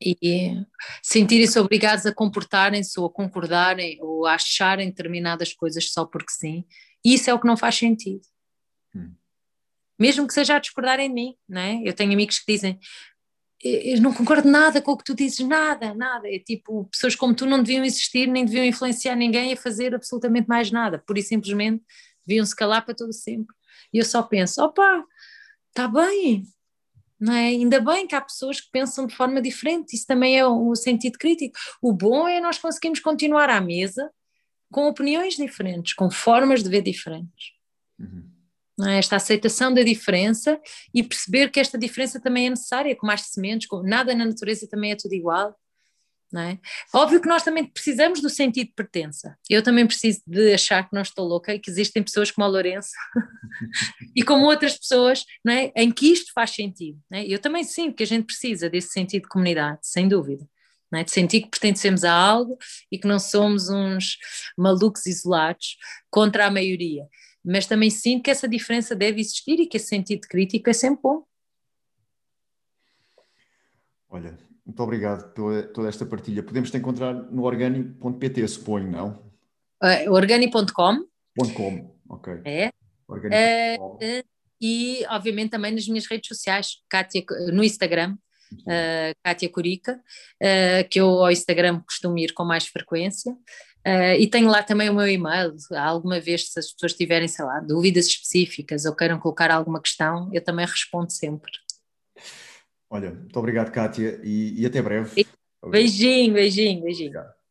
[0.00, 0.54] e
[1.02, 6.64] sentirem-se obrigados a comportarem-se ou a concordarem ou a acharem determinadas coisas só porque sim,
[7.04, 8.22] isso é o que não faz sentido.
[8.94, 9.14] Hum.
[9.98, 11.82] Mesmo que seja a discordarem de mim, não é?
[11.84, 12.78] Eu tenho amigos que dizem
[13.60, 16.28] eu não concordo nada com o que tu dizes, nada, nada.
[16.28, 20.48] É tipo, pessoas como tu não deviam existir, nem deviam influenciar ninguém a fazer absolutamente
[20.48, 21.82] mais nada, por e simplesmente
[22.24, 23.54] deviam se calar para todo sempre.
[23.92, 25.04] E eu só penso, opa,
[25.70, 26.44] está bem,
[27.20, 27.48] não é?
[27.48, 31.18] Ainda bem que há pessoas que pensam de forma diferente, isso também é o sentido
[31.18, 31.58] crítico.
[31.82, 34.10] O bom é nós conseguimos continuar à mesa
[34.70, 37.52] com opiniões diferentes, com formas de ver diferentes.
[37.98, 38.38] Uhum.
[38.86, 38.98] É?
[38.98, 40.60] Esta aceitação da diferença
[40.94, 44.68] e perceber que esta diferença também é necessária, como as sementes, como nada na natureza
[44.68, 45.56] também é tudo igual.
[46.36, 46.58] É?
[46.92, 49.38] Óbvio que nós também precisamos do sentido de pertença.
[49.48, 52.48] Eu também preciso de achar que não estou louca e que existem pessoas como a
[52.48, 52.90] Lourenço
[54.14, 55.72] e como outras pessoas é?
[55.82, 57.00] em que isto faz sentido.
[57.10, 57.24] É?
[57.26, 60.46] Eu também sinto que a gente precisa desse sentido de comunidade, sem dúvida.
[60.92, 61.02] É?
[61.02, 62.58] De sentir que pertencemos a algo
[62.92, 64.18] e que não somos uns
[64.56, 65.78] malucos isolados
[66.10, 67.06] contra a maioria.
[67.42, 71.00] Mas também sinto que essa diferença deve existir e que esse sentido crítico é sempre
[71.02, 71.24] bom.
[74.10, 74.38] Olha,
[74.68, 76.42] muito obrigado por toda esta partilha.
[76.42, 79.22] Podemos te encontrar no organi.pt, suponho, não?
[79.82, 81.06] Uh, organi.com.
[81.54, 82.34] .com, ok.
[82.44, 82.70] É.
[83.08, 84.22] Uh,
[84.60, 88.18] e, obviamente, também nas minhas redes sociais, Kátia, no Instagram,
[88.52, 93.32] uh, Kátia Curica, uh, que eu ao Instagram costumo ir com mais frequência.
[93.32, 95.56] Uh, e tenho lá também o meu e-mail.
[95.78, 100.28] Alguma vez, se as pessoas tiverem, sei lá, dúvidas específicas ou queiram colocar alguma questão,
[100.30, 101.50] eu também respondo sempre.
[102.90, 105.26] Olha, muito obrigado, Kátia, e, e até breve.
[105.66, 107.10] Beijinho, beijinho, beijinho.
[107.10, 107.37] Obrigado.